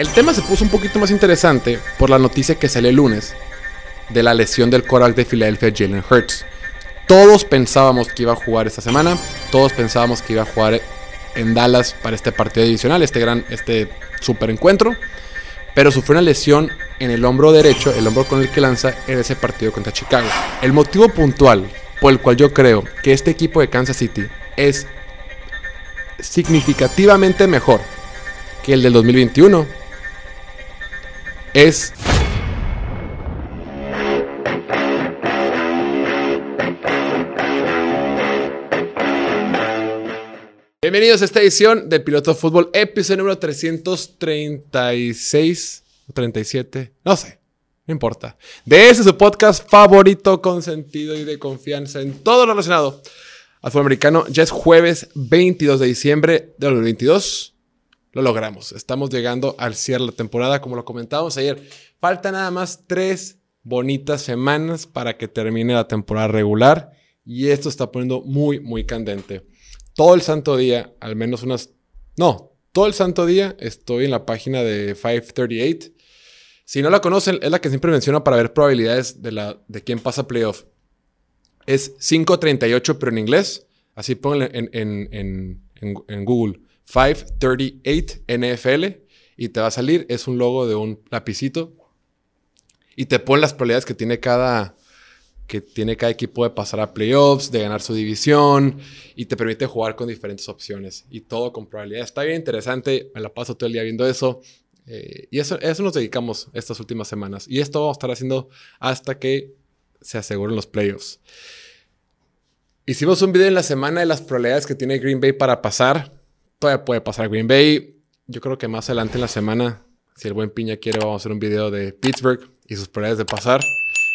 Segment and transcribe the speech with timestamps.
[0.00, 3.34] El tema se puso un poquito más interesante por la noticia que salió el lunes
[4.08, 6.46] de la lesión del coral de Filadelfia, Jalen Hurts.
[7.06, 9.18] Todos pensábamos que iba a jugar esta semana,
[9.52, 10.80] todos pensábamos que iba a jugar
[11.34, 13.90] en Dallas para este partido adicional, este gran, este
[14.20, 14.96] super encuentro,
[15.74, 19.18] pero sufrió una lesión en el hombro derecho, el hombro con el que lanza en
[19.18, 20.28] ese partido contra Chicago.
[20.62, 21.70] El motivo puntual
[22.00, 24.26] por el cual yo creo que este equipo de Kansas City
[24.56, 24.86] es
[26.20, 27.82] significativamente mejor
[28.62, 29.79] que el del 2021
[31.54, 31.94] es
[40.82, 47.38] Bienvenidos a esta edición de Piloto Fútbol, episodio número 336 o 37, no sé,
[47.86, 48.36] no importa.
[48.64, 53.00] De ese su podcast favorito, con sentido y de confianza en todo lo relacionado
[53.60, 54.26] al fútbol americano.
[54.28, 57.54] Ya es jueves 22 de diciembre de 2022
[58.12, 58.72] lo logramos.
[58.72, 61.62] Estamos llegando al cierre de la temporada, como lo comentábamos ayer.
[62.00, 66.92] Falta nada más tres bonitas semanas para que termine la temporada regular
[67.24, 69.46] y esto está poniendo muy, muy candente.
[69.94, 71.70] Todo el santo día, al menos unas...
[72.16, 75.90] No, todo el santo día estoy en la página de 538.
[76.64, 79.82] Si no la conocen, es la que siempre menciona para ver probabilidades de, la, de
[79.82, 80.64] quién pasa playoff.
[81.66, 83.66] Es 538, pero en inglés.
[83.94, 84.70] Así en,
[85.72, 86.60] en Google.
[86.86, 88.84] 538 NFL
[89.36, 91.72] y te va a salir, es un logo de un lapicito
[92.96, 94.76] y te pone las probabilidades que tiene cada
[95.46, 98.78] que tiene cada equipo de pasar a playoffs, de ganar su división
[99.16, 102.04] y te permite jugar con diferentes opciones y todo con probabilidad.
[102.04, 104.42] Está bien interesante, me la paso todo el día viendo eso
[104.86, 108.48] eh, y eso, eso nos dedicamos estas últimas semanas y esto vamos a estar haciendo
[108.78, 109.54] hasta que
[110.00, 111.18] se aseguren los playoffs.
[112.86, 116.19] Hicimos un video en la semana de las probabilidades que tiene Green Bay para pasar
[116.60, 117.96] todavía puede pasar Green Bay.
[118.28, 121.16] Yo creo que más adelante en la semana, si el buen Piña quiere, vamos a
[121.16, 123.60] hacer un video de Pittsburgh y sus probabilidades de pasar,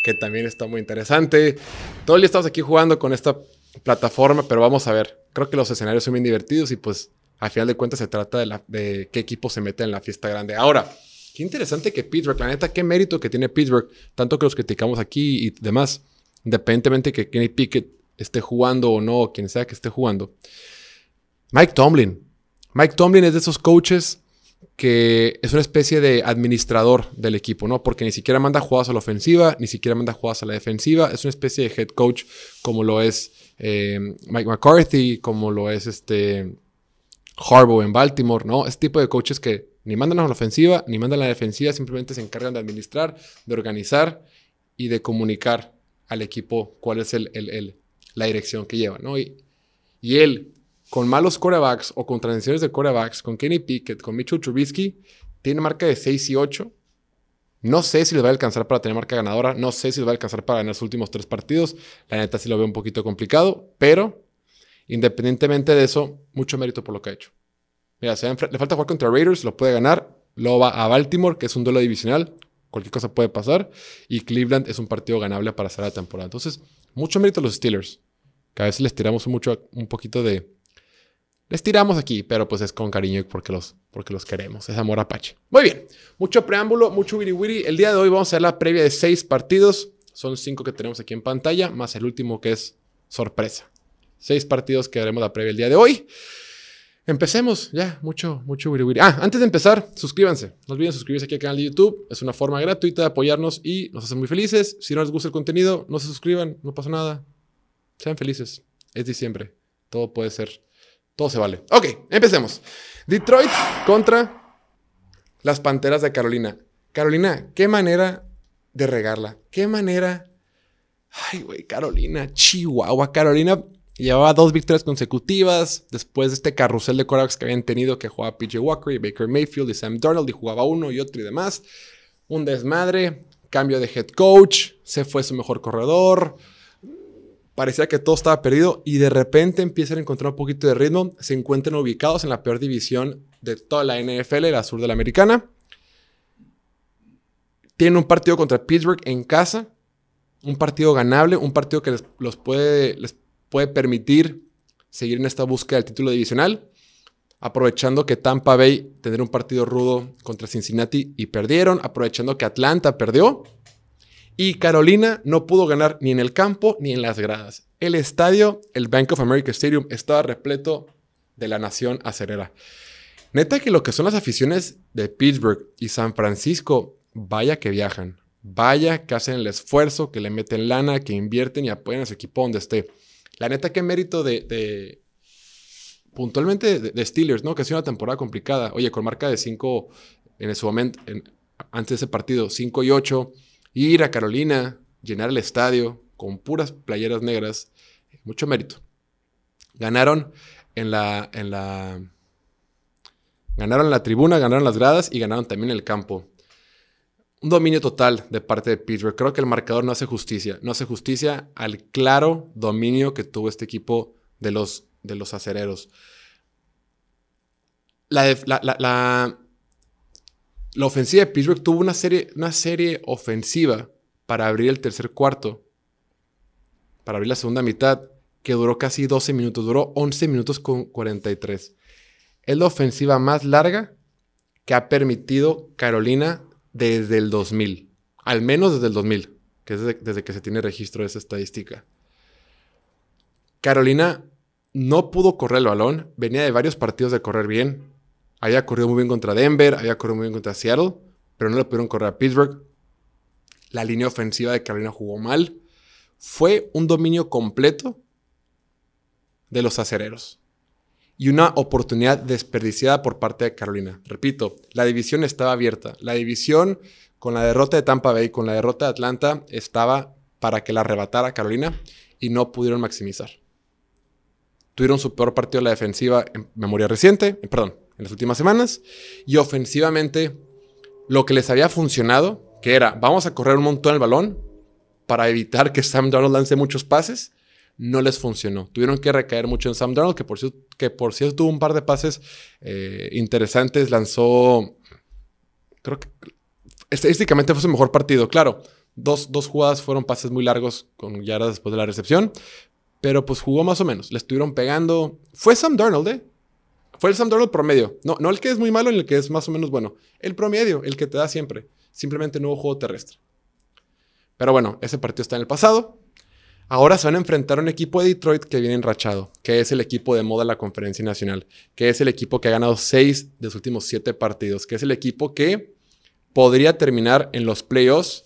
[0.04, 1.58] que también está muy interesante.
[2.06, 3.36] Todo el día estamos aquí jugando con esta
[3.84, 5.25] plataforma, pero vamos a ver.
[5.34, 8.46] Creo que los escenarios son bien divertidos y pues al final de cuentas se trata
[8.68, 10.56] de, qué equipo se mete en la fiesta grande.
[10.56, 10.90] Ahora,
[11.34, 15.00] qué interesante que Pittsburgh, la neta, qué mérito que tiene Pittsburgh, tanto que los criticamos
[15.00, 16.03] aquí y demás,
[16.46, 17.88] independientemente que Kenny Pickett
[18.18, 20.36] esté jugando o no, quien sea que esté jugando.
[21.52, 22.25] Mike Tomlin,
[22.75, 24.19] Mike Tomlin es de esos coaches
[24.75, 27.81] que es una especie de administrador del equipo, ¿no?
[27.81, 31.09] Porque ni siquiera manda jugadas a la ofensiva, ni siquiera manda jugadas a la defensiva.
[31.09, 32.25] Es una especie de head coach
[32.62, 33.97] como lo es eh,
[34.28, 36.53] Mike McCarthy, como lo es este
[37.38, 38.68] Harbaugh en Baltimore, ¿no?
[38.68, 41.72] Este tipo de coaches que ni mandan a la ofensiva, ni mandan a la defensiva,
[41.72, 43.16] simplemente se encargan de administrar,
[43.46, 44.22] de organizar
[44.75, 45.74] y de comunicar
[46.07, 47.78] al equipo cuál es el,
[48.16, 49.18] la dirección que lleva, ¿no?
[49.18, 49.38] Y,
[50.02, 50.55] y él,
[50.90, 55.01] con malos corebacks o con transiciones de corebacks, con Kenny Pickett, con Mitchell Trubisky,
[55.41, 56.72] tiene marca de 6 y 8.
[57.62, 59.56] No sé si les va a alcanzar para tener marca ganadora.
[59.56, 61.75] No sé si les va a alcanzar para ganar sus últimos tres partidos.
[62.09, 63.74] La neta sí lo veo un poquito complicado.
[63.79, 64.24] Pero,
[64.88, 67.31] independientemente de eso, mucho mérito por lo que ha hecho.
[68.01, 70.16] Mira, le falta jugar contra Raiders, lo puede ganar.
[70.35, 72.35] Luego va a Baltimore, que es un duelo divisional.
[72.69, 73.72] Cualquier cosa puede pasar.
[74.07, 76.25] Y Cleveland es un partido ganable para cerrar la temporada.
[76.25, 76.62] Entonces,
[76.94, 78.00] mucho mérito a los Steelers.
[78.53, 80.55] Que a veces les tiramos mucho, un poquito de,
[81.50, 84.67] les tiramos aquí, pero pues es con cariño porque los, porque los queremos.
[84.67, 85.38] Es amor apache.
[85.50, 85.88] Muy bien.
[86.17, 87.63] Mucho preámbulo, mucho wiri wiri.
[87.66, 89.89] El día de hoy vamos a hacer la previa de seis partidos.
[90.13, 92.75] Son cinco que tenemos aquí en pantalla, más el último que es
[93.09, 93.69] sorpresa.
[94.17, 96.07] Seis partidos que haremos la previa el día de hoy.
[97.06, 99.00] Empecemos, ya, mucho, mucho wiri wiri.
[99.00, 100.53] Ah, antes de empezar, suscríbanse.
[100.67, 102.07] No olviden suscribirse aquí al canal de YouTube.
[102.09, 104.77] Es una forma gratuita de apoyarnos y nos hace muy felices.
[104.79, 107.23] Si no les gusta el contenido, no se suscriban, no pasa nada.
[108.00, 108.63] Sean felices.
[108.95, 109.53] Es diciembre.
[109.91, 110.65] Todo puede ser
[111.16, 111.64] todo se vale.
[111.72, 112.62] Ok, empecemos.
[113.08, 113.50] Detroit
[113.86, 114.59] contra
[115.42, 116.58] las Panteras de Carolina.
[116.92, 118.28] Carolina, qué manera
[118.74, 119.38] de regarla.
[119.52, 120.31] Qué manera.
[121.31, 123.14] Ay, güey, Carolina, Chihuahua.
[123.14, 123.64] Carolina
[123.98, 128.38] llevaba dos victorias consecutivas después de este carrusel de quarterbacks que habían tenido que jugaba
[128.38, 131.64] PJ Walker y Baker Mayfield y Sam Darnold y jugaba uno y otro y demás.
[132.28, 136.38] Un desmadre, cambio de head coach, se fue su mejor corredor
[137.56, 141.13] parecía que todo estaba perdido y de repente empiezan a encontrar un poquito de ritmo,
[141.19, 144.94] se encuentran ubicados en la peor división de toda la NFL, la sur de la
[144.94, 145.50] americana.
[147.78, 149.69] Tienen un partido contra Pittsburgh en casa,
[150.44, 153.16] un partido ganable, un partido que les, los puede, les
[153.50, 154.46] puede permitir
[154.90, 156.69] seguir en esta búsqueda del título divisional,
[157.40, 162.98] aprovechando que Tampa Bay tendría un partido rudo contra Cincinnati y perdieron, aprovechando que Atlanta
[162.98, 163.44] perdió
[164.38, 167.68] y Carolina no pudo ganar ni en el campo ni en las gradas.
[167.80, 170.88] El estadio, el Bank of America Stadium, estaba repleto
[171.36, 172.52] de la nación acerera.
[173.34, 178.20] Neta que lo que son las aficiones de Pittsburgh y San Francisco, vaya que viajan.
[178.42, 182.14] Vaya que hacen el esfuerzo, que le meten lana, que invierten y apoyan a su
[182.14, 182.88] equipo donde esté.
[183.38, 185.02] La neta, qué mérito de,
[186.14, 187.56] puntualmente de, Steelers, ¿no?
[187.56, 188.72] Que ha sido una temporada complicada.
[188.74, 189.88] Oye, con marca de 5
[190.40, 191.00] en ese momento,
[191.72, 193.34] antes de ese partido, 5 y 8,
[193.75, 197.72] ir a Carolina, llenar el estadio con puras playeras negras,
[198.24, 198.81] mucho mérito.
[199.75, 200.31] Ganaron
[200.74, 202.01] en la, en la,
[203.57, 206.25] ganaron la tribuna, ganaron las gradas y ganaron también el campo.
[207.42, 209.16] Un dominio total de parte de Pittsburgh.
[209.16, 210.57] Creo que el marcador no hace justicia.
[210.62, 215.89] No hace justicia al claro dominio que tuvo este equipo de los, de los acereros.
[218.10, 219.38] La, la,
[220.83, 223.89] ofensiva de Pittsburgh tuvo una serie, una serie ofensiva
[224.25, 225.63] para abrir el tercer cuarto,
[227.04, 228.01] para abrir la segunda mitad,
[228.44, 231.75] que duró casi 12 minutos, duró 11 minutos con 43.
[232.44, 233.95] Es la ofensiva más larga
[234.66, 236.44] que ha permitido Carolina
[236.74, 241.04] desde el 2000, al menos desde el 2000, que es desde, que se tiene registro
[241.04, 241.86] de esa estadística.
[243.62, 244.25] Carolina
[244.74, 247.94] no pudo correr el balón, venía de varios partidos de correr bien,
[248.40, 250.94] había corrido muy bien contra Denver, había corrido muy bien contra Seattle,
[251.38, 252.64] pero no le pudieron correr a Pittsburgh.
[253.72, 255.58] La línea ofensiva de Carolina jugó mal.
[256.18, 258.00] Fue un dominio completo
[259.50, 260.40] de los acereros
[261.18, 264.02] y una oportunidad desperdiciada por parte de Carolina.
[264.06, 265.94] Repito, la división estaba abierta.
[266.00, 266.80] La división
[267.20, 270.82] con la derrota de Tampa Bay, con la derrota de Atlanta, estaba para que la
[270.82, 271.82] arrebatara Carolina
[272.20, 273.30] y no pudieron maximizar.
[274.76, 278.81] Tuvieron su peor partido en la defensiva en memoria reciente, perdón, en las últimas semanas.
[279.25, 280.36] Y ofensivamente,
[281.07, 284.39] lo que les había funcionado, que era, vamos a correr un montón el balón
[285.06, 287.31] para evitar que Sam Darnold lance muchos pases,
[287.77, 288.69] no les funcionó.
[288.71, 291.59] Tuvieron que recaer mucho en Sam Darnold, que por cierto, que por cierto tuvo un
[291.59, 292.21] par de pases
[292.62, 293.92] eh, interesantes.
[293.92, 294.77] Lanzó,
[295.81, 296.07] creo que
[296.89, 298.30] estadísticamente fue su mejor partido.
[298.30, 298.63] Claro,
[298.95, 302.31] dos, dos jugadas fueron pases muy largos con yardas después de la recepción,
[303.01, 304.12] pero pues jugó más o menos.
[304.12, 305.19] Le estuvieron pegando.
[305.33, 306.24] Fue Sam Darnold, ¿eh?
[307.00, 307.97] Fue el Sam Darnold promedio.
[308.03, 309.95] No, no el que es muy malo, ni el que es más o menos bueno.
[310.19, 311.68] El promedio, el que te da siempre.
[311.92, 313.18] Simplemente no juego terrestre.
[314.38, 316.00] Pero bueno, ese partido está en el pasado.
[316.68, 319.71] Ahora se van a enfrentar a un equipo de Detroit que viene enrachado, que es
[319.71, 321.45] el equipo de moda de la conferencia nacional,
[321.75, 324.81] que es el equipo que ha ganado seis de sus últimos siete partidos, que es
[324.81, 325.75] el equipo que
[326.33, 328.25] podría terminar en los playoffs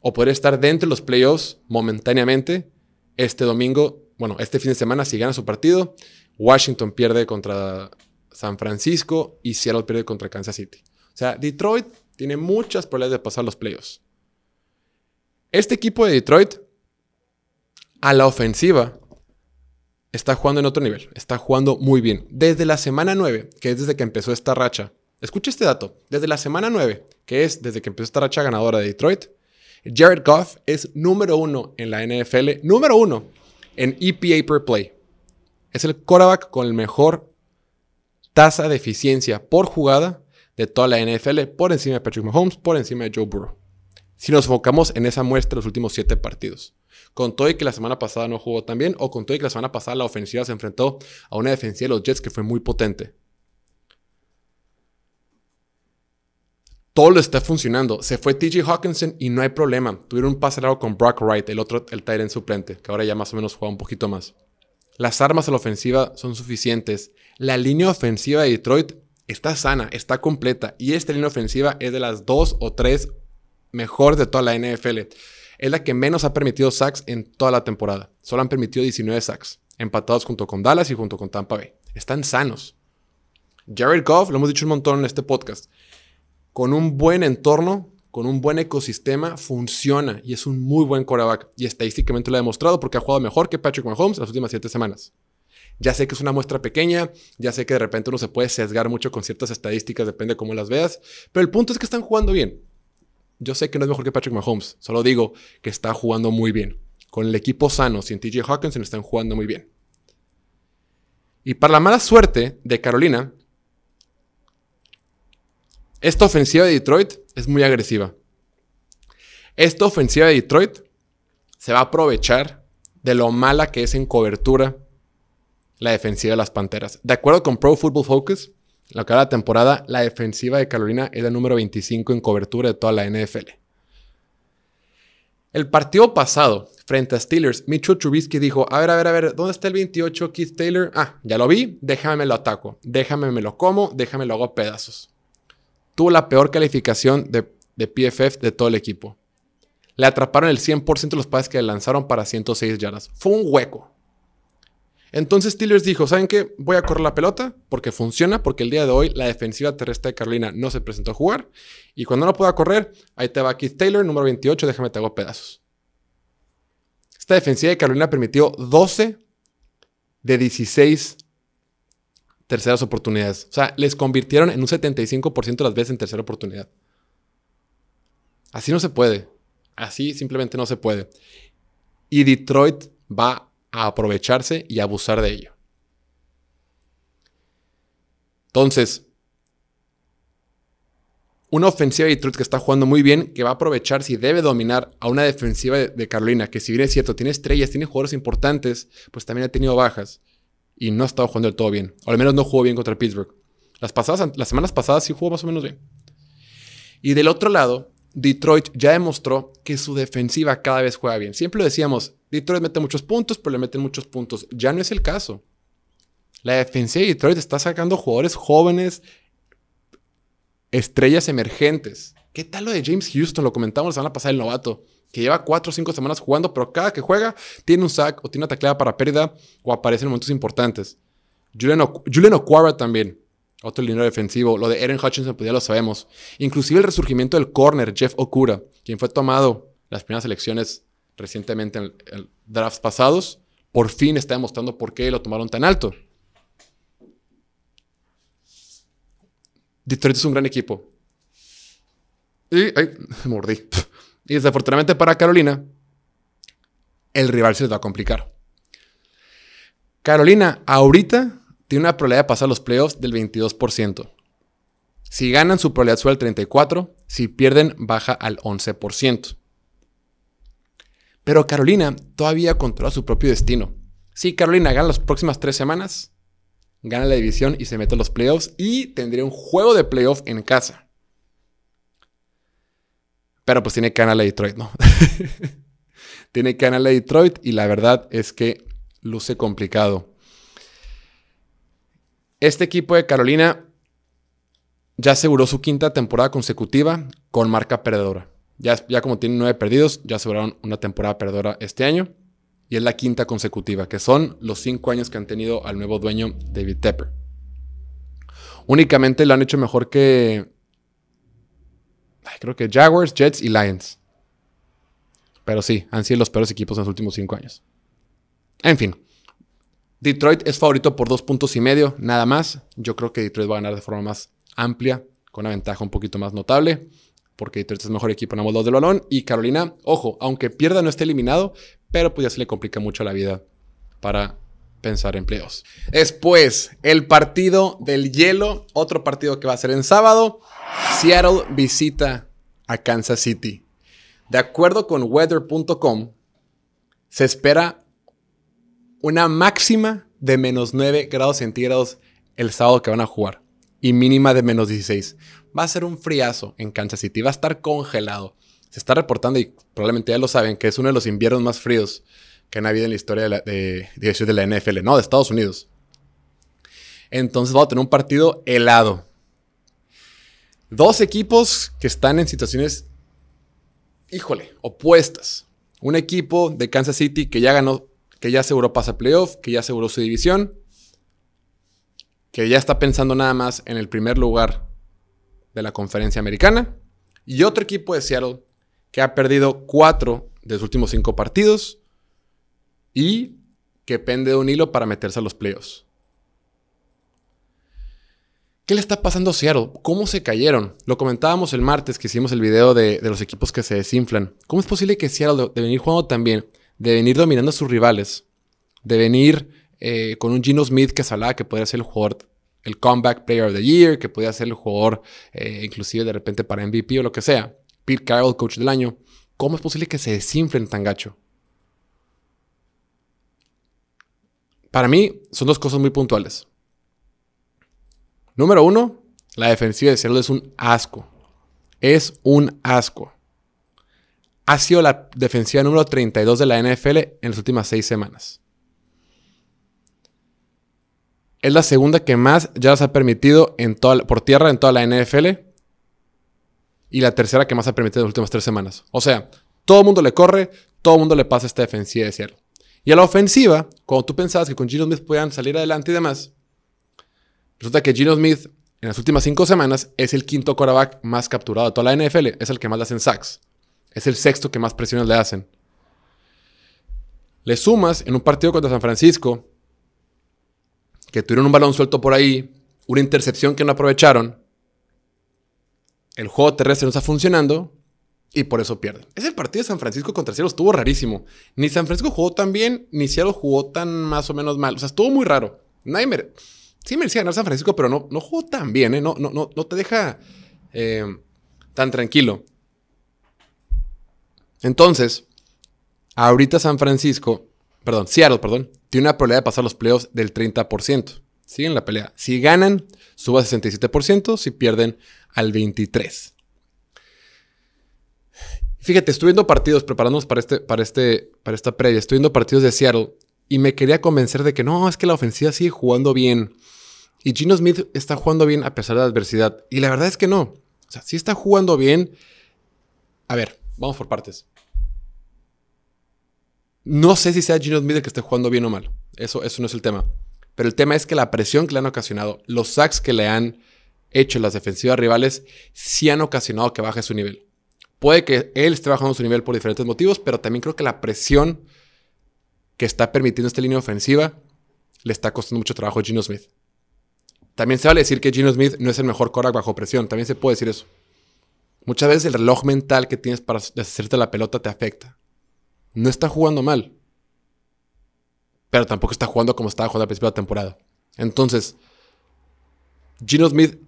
[0.00, 2.68] o podría estar dentro de los playoffs momentáneamente
[3.16, 5.94] este domingo, bueno, este fin de semana si gana su partido,
[6.40, 7.90] Washington pierde contra
[8.32, 10.82] San Francisco y Seattle pierde contra Kansas City.
[11.12, 14.00] O sea, Detroit tiene muchas probabilidades de pasar los playoffs.
[15.52, 16.54] Este equipo de Detroit
[18.00, 18.98] a la ofensiva,
[20.12, 21.10] está jugando en otro nivel.
[21.14, 22.26] Está jugando muy bien.
[22.30, 24.94] Desde la semana 9, que es desde que empezó esta racha.
[25.20, 25.98] Escucha este dato.
[26.08, 29.26] Desde la semana 9, que es desde que empezó esta racha ganadora de Detroit,
[29.84, 33.24] Jared Goff es número uno en la NFL, número uno
[33.76, 34.99] en EPA per play.
[35.72, 37.32] Es el quarterback con el mejor
[38.32, 40.22] tasa de eficiencia por jugada
[40.56, 43.56] de toda la NFL, por encima de Patrick Mahomes, por encima de Joe Burrow.
[44.16, 46.74] Si nos enfocamos en esa muestra de los últimos siete partidos.
[47.14, 49.38] Con todo y que la semana pasada no jugó tan bien, o con todo y
[49.38, 50.98] que la semana pasada la ofensiva se enfrentó
[51.30, 53.14] a una defensiva de los Jets que fue muy potente.
[56.92, 58.02] Todo lo está funcionando.
[58.02, 59.98] Se fue TJ Hawkinson y no hay problema.
[60.08, 63.14] Tuvieron un pase largo con Brock Wright, el otro, el Tyrant suplente, que ahora ya
[63.14, 64.34] más o menos juega un poquito más.
[65.00, 67.12] Las armas a la ofensiva son suficientes.
[67.38, 68.92] La línea ofensiva de Detroit
[69.28, 70.74] está sana, está completa.
[70.78, 73.08] Y esta línea ofensiva es de las dos o tres
[73.72, 74.98] mejor de toda la NFL
[75.60, 78.10] es la que menos ha permitido sacks en toda la temporada.
[78.22, 81.74] Solo han permitido 19 sacks, empatados junto con Dallas y junto con Tampa Bay.
[81.94, 82.76] Están sanos.
[83.72, 85.70] Jared Goff, lo hemos dicho un montón en este podcast,
[86.54, 91.48] con un buen entorno, con un buen ecosistema, funciona y es un muy buen quarterback.
[91.56, 94.68] Y estadísticamente lo ha demostrado porque ha jugado mejor que Patrick Mahomes las últimas siete
[94.68, 95.12] semanas.
[95.78, 98.48] Ya sé que es una muestra pequeña, ya sé que de repente uno se puede
[98.48, 101.00] sesgar mucho con ciertas estadísticas, depende de cómo las veas,
[101.32, 102.60] pero el punto es que están jugando bien.
[103.38, 106.52] Yo sé que no es mejor que Patrick Mahomes, solo digo que está jugando muy
[106.52, 106.78] bien.
[107.10, 109.68] Con el equipo sano, sin TJ Hawkinson, están jugando muy bien.
[111.42, 113.32] Y para la mala suerte de Carolina,
[116.00, 118.14] esta ofensiva de Detroit es muy agresiva.
[119.56, 120.78] Esta ofensiva de Detroit
[121.58, 122.64] se va a aprovechar
[123.02, 124.76] de lo mala que es en cobertura
[125.78, 127.00] la defensiva de las Panteras.
[127.02, 128.52] De acuerdo con Pro Football Focus,
[128.90, 132.92] la cada temporada, la defensiva de Carolina es la número 25 en cobertura de toda
[132.92, 133.50] la NFL.
[135.52, 139.34] El partido pasado, frente a Steelers, Mitchell Trubisky dijo, a ver, a ver, a ver,
[139.34, 140.90] ¿dónde está el 28 Keith Taylor?
[140.94, 144.54] Ah, ya lo vi, déjame me lo ataco, déjame me lo como, déjame lo hago
[144.54, 145.09] pedazos.
[146.00, 147.44] Tuvo la peor calificación de,
[147.76, 149.18] de PFF de todo el equipo.
[149.96, 153.10] Le atraparon el 100% de los pases que le lanzaron para 106 yardas.
[153.12, 153.92] Fue un hueco.
[155.12, 156.54] Entonces Steelers dijo, ¿saben qué?
[156.56, 160.12] Voy a correr la pelota porque funciona, porque el día de hoy la defensiva terrestre
[160.12, 161.50] de Carolina no se presentó a jugar.
[161.94, 165.14] Y cuando no pueda correr, ahí te va Keith Taylor, número 28, déjame te hago
[165.14, 165.60] pedazos.
[167.18, 169.18] Esta defensiva de Carolina permitió 12
[170.22, 171.18] de 16
[172.50, 173.46] terceras oportunidades.
[173.48, 176.68] O sea, les convirtieron en un 75% de las veces en tercera oportunidad.
[178.50, 179.28] Así no se puede.
[179.76, 181.08] Así simplemente no se puede.
[182.08, 185.52] Y Detroit va a aprovecharse y abusar de ello.
[188.48, 189.06] Entonces,
[191.50, 194.42] una ofensiva de Detroit que está jugando muy bien, que va a aprovechar si debe
[194.42, 198.12] dominar a una defensiva de, Carolina, que si bien es cierto, tiene estrellas, tiene jugadores
[198.12, 200.20] importantes, pues también ha tenido bajas
[200.80, 201.94] y no ha estado jugando del todo bien.
[202.06, 203.32] O al menos no jugó bien contra Pittsburgh.
[203.80, 205.78] Las, pasadas, las semanas pasadas sí jugó más o menos bien.
[207.02, 211.34] Y del otro lado, Detroit ya demostró que su defensiva cada vez juega bien.
[211.34, 214.48] Siempre lo decíamos, Detroit mete muchos puntos, pero le meten muchos puntos.
[214.50, 215.44] Ya no es el caso.
[216.42, 219.02] La defensiva de Detroit está sacando jugadores jóvenes,
[220.70, 222.14] estrellas emergentes.
[222.32, 223.44] ¿Qué tal lo de James Houston?
[223.44, 226.72] Lo comentamos la semana pasada, el novato, que lleva cuatro o cinco semanas jugando, pero
[226.72, 227.34] cada que juega
[227.64, 230.96] tiene un sack o tiene una tacleada para pérdida o aparece en momentos importantes.
[231.58, 233.18] Julian, O'Quara también,
[233.62, 234.56] otro línea defensivo.
[234.56, 236.06] Lo de Aaron Hutchinson, pues ya lo sabemos.
[236.38, 240.84] Inclusive el resurgimiento del corner, Jeff Okura, quien fue tomado las primeras elecciones
[241.16, 243.40] recientemente en, el, drafts pasados,
[243.72, 245.92] por fin está demostrando por qué lo tomaron tan alto.
[249.84, 250.88] Detroit es un gran equipo.
[252.50, 252.72] Y,
[253.28, 253.68] mordí.
[254.26, 255.64] Y desafortunadamente para Carolina,
[257.14, 258.32] el rival se les va a complicar.
[260.02, 264.10] Carolina ahorita tiene una probabilidad de pasar los playoffs del 22%.
[265.02, 266.90] Si ganan, su probabilidad sube al 34%.
[267.06, 269.36] Si pierden, baja al 11%.
[271.24, 273.74] Pero Carolina todavía controla su propio destino.
[274.14, 276.12] Si Carolina gana las próximas tres semanas,
[276.82, 280.22] gana la división y se mete a los playoffs y tendría un juego de playoff
[280.26, 280.89] en casa.
[283.50, 284.70] Pero pues tiene que ganar la Detroit, ¿no?
[286.32, 288.64] tiene que ganar la Detroit y la verdad es que
[289.00, 290.14] luce complicado.
[292.38, 293.64] Este equipo de Carolina
[294.98, 298.30] ya aseguró su quinta temporada consecutiva con marca perdedora.
[298.58, 302.14] Ya, como tienen nueve perdidos, ya aseguraron una temporada perdedora este año.
[302.68, 305.98] Y es la quinta consecutiva, que son los cinco años que han tenido al nuevo
[305.98, 307.08] dueño David Tepper.
[308.68, 310.52] Únicamente lo han hecho mejor que.
[312.40, 313.98] Creo que Jaguars, Jets y Lions.
[315.44, 317.62] Pero sí, han sido los peores equipos en los últimos cinco años.
[318.62, 318.96] En fin.
[320.00, 322.62] Detroit es favorito por dos puntos y medio, nada más.
[322.76, 325.90] Yo creo que Detroit va a ganar de forma más amplia, con una ventaja un
[325.90, 326.88] poquito más notable
[327.40, 329.02] porque Detroit es el mejor equipo en ambos lados del balón.
[329.08, 331.54] Y Carolina, ojo, aunque pierda no esté eliminado,
[331.90, 333.42] pero pues ya se le complica mucho la vida
[334.00, 334.36] para
[334.80, 335.26] pensar en.
[335.90, 340.40] Después, el partido del hielo, otro partido que va a ser en sábado.
[341.00, 342.28] Seattle visita
[342.66, 343.66] a Kansas City.
[344.28, 346.12] De acuerdo con weather.com,
[347.08, 347.84] se espera
[349.02, 351.98] una máxima de menos 9 grados centígrados
[352.36, 353.42] el sábado que van a jugar
[353.80, 355.16] y mínima de menos 16
[355.58, 358.36] va a ser un friazo en Kansas City, va a estar congelado.
[358.70, 361.58] Se está reportando, y probablemente ya lo saben, que es uno de los inviernos más
[361.58, 362.04] fríos
[362.50, 365.68] que han habido en la historia de la, de, la NFL, no, de Estados Unidos.
[367.10, 369.08] Entonces vamos a tener un partido helado.
[370.68, 372.86] Dos equipos que están en situaciones,
[374.10, 375.46] híjole, opuestas.
[375.80, 377.86] Un equipo de Kansas City que ya ganó,
[378.18, 380.54] que ya aseguró pasa playoff, que ya aseguró su división,
[382.32, 384.68] que ya está pensando nada más en el primer lugar
[385.54, 386.76] de la conferencia americana.
[387.24, 388.42] Y otro equipo de Seattle
[388.90, 391.79] que ha perdido cuatro de sus últimos cinco partidos
[392.94, 393.36] y
[393.84, 395.84] que pende de un hilo para meterse a los playoffs.
[398.66, 399.70] ¿Qué le está pasando a Seattle?
[399.82, 400.76] ¿Cómo se cayeron?
[400.86, 404.34] Lo comentábamos el martes que hicimos el video de, los equipos que se desinflan.
[404.46, 406.46] ¿Cómo es posible que Seattle, de venir jugando tan bien,
[406.78, 408.26] de venir dominando a sus rivales,
[408.84, 409.48] de venir
[409.80, 412.18] eh, con un Gino Smith que salaba que podría ser el jugador
[412.62, 416.44] el Comeback Player of the Year, que podía ser el jugador eh, inclusive de repente
[416.44, 417.56] para MVP o lo que sea.
[417.84, 418.96] Pete Carroll, coach del año.
[419.36, 421.16] ¿Cómo es posible que se desinflen tan gacho?
[424.70, 426.46] Para mí son dos cosas muy puntuales.
[428.36, 429.02] Número uno,
[429.36, 431.06] la defensiva de Seattle es un asco.
[431.80, 433.12] Es un asco.
[434.46, 438.40] ha sido la defensiva número 32 de la NFL en las últimas seis semanas.
[441.40, 444.72] Es la segunda que más ya se ha permitido en toda, por tierra en toda
[444.72, 445.28] la NFL.
[446.90, 448.84] Y la tercera que más ha permitido en las últimas tres semanas.
[448.90, 449.30] O sea,
[449.64, 450.50] todo el mundo le corre,
[450.82, 452.39] todo el mundo le pasa esta defensiva de Seattle.
[452.84, 455.94] Y a la ofensiva, cuando tú pensabas que con Gino Smith podían salir adelante y
[455.94, 456.32] demás,
[457.58, 458.46] resulta que Gino Smith
[458.80, 462.28] en las últimas cinco semanas es el quinto quarterback más capturado de toda la NFL.
[462.40, 463.40] Es el que más le hacen sacks.
[463.92, 465.46] Es el sexto que más presiones le hacen.
[467.44, 469.48] Le sumas en un partido contra San Francisco,
[471.10, 472.54] que tuvieron un balón suelto por ahí,
[472.86, 474.38] una intercepción que no aprovecharon,
[476.16, 477.72] el juego terrestre no está funcionando
[478.32, 479.06] y por eso pierden.
[479.14, 481.24] Ese partido de San Francisco contra Seattle estuvo rarísimo.
[481.56, 484.76] Ni San Francisco jugó tan bien, ni Seattle jugó tan más o menos mal.
[484.76, 485.60] O sea, estuvo muy raro.
[485.84, 486.32] Nadie
[486.84, 489.00] Sí merecía ganar San Francisco, pero no, no jugó tan bien, ¿eh?
[489.00, 490.18] No, no, no, no te deja
[490.72, 491.04] eh,
[491.74, 492.44] tan tranquilo.
[494.62, 495.24] Entonces,
[496.14, 497.48] ahorita San Francisco,
[497.84, 501.20] perdón, Seattle, perdón, tiene una probabilidad de pasar los playoffs del 30%.
[501.44, 502.12] Siguen la pelea.
[502.16, 504.98] Si ganan, suba al 67%, si pierden
[505.34, 506.32] al 23%.
[508.80, 512.62] Fíjate, estoy viendo partidos, preparándonos para, este, para, este, para esta previa, estoy viendo partidos
[512.62, 513.14] de Seattle
[513.48, 516.54] y me quería convencer de que no, es que la ofensiva sigue jugando bien.
[517.22, 519.64] Y Gino Smith está jugando bien a pesar de la adversidad.
[519.68, 520.40] Y la verdad es que no.
[520.40, 522.16] O sea, sí está jugando bien.
[523.28, 524.46] A ver, vamos por partes.
[526.84, 528.90] No sé si sea Gino Smith el que esté jugando bien o mal.
[529.16, 530.06] Eso, eso no es el tema.
[530.54, 533.28] Pero el tema es que la presión que le han ocasionado, los sacks que le
[533.28, 533.58] han
[534.10, 537.49] hecho las defensivas rivales, sí han ocasionado que baje su nivel.
[538.00, 541.00] Puede que él esté bajando su nivel por diferentes motivos, pero también creo que la
[541.00, 541.60] presión
[542.76, 544.32] que está permitiendo esta línea ofensiva
[545.04, 546.48] le está costando mucho trabajo a Gino Smith.
[547.54, 550.08] También se vale decir que Gino Smith no es el mejor quarterback bajo presión.
[550.08, 550.86] También se puede decir eso.
[551.84, 555.18] Muchas veces el reloj mental que tienes para deshacerte la pelota te afecta.
[555.92, 556.94] No está jugando mal.
[558.70, 560.78] Pero tampoco está jugando como estaba jugando al principio de la temporada.
[561.18, 561.76] Entonces,
[563.26, 563.78] Gino Smith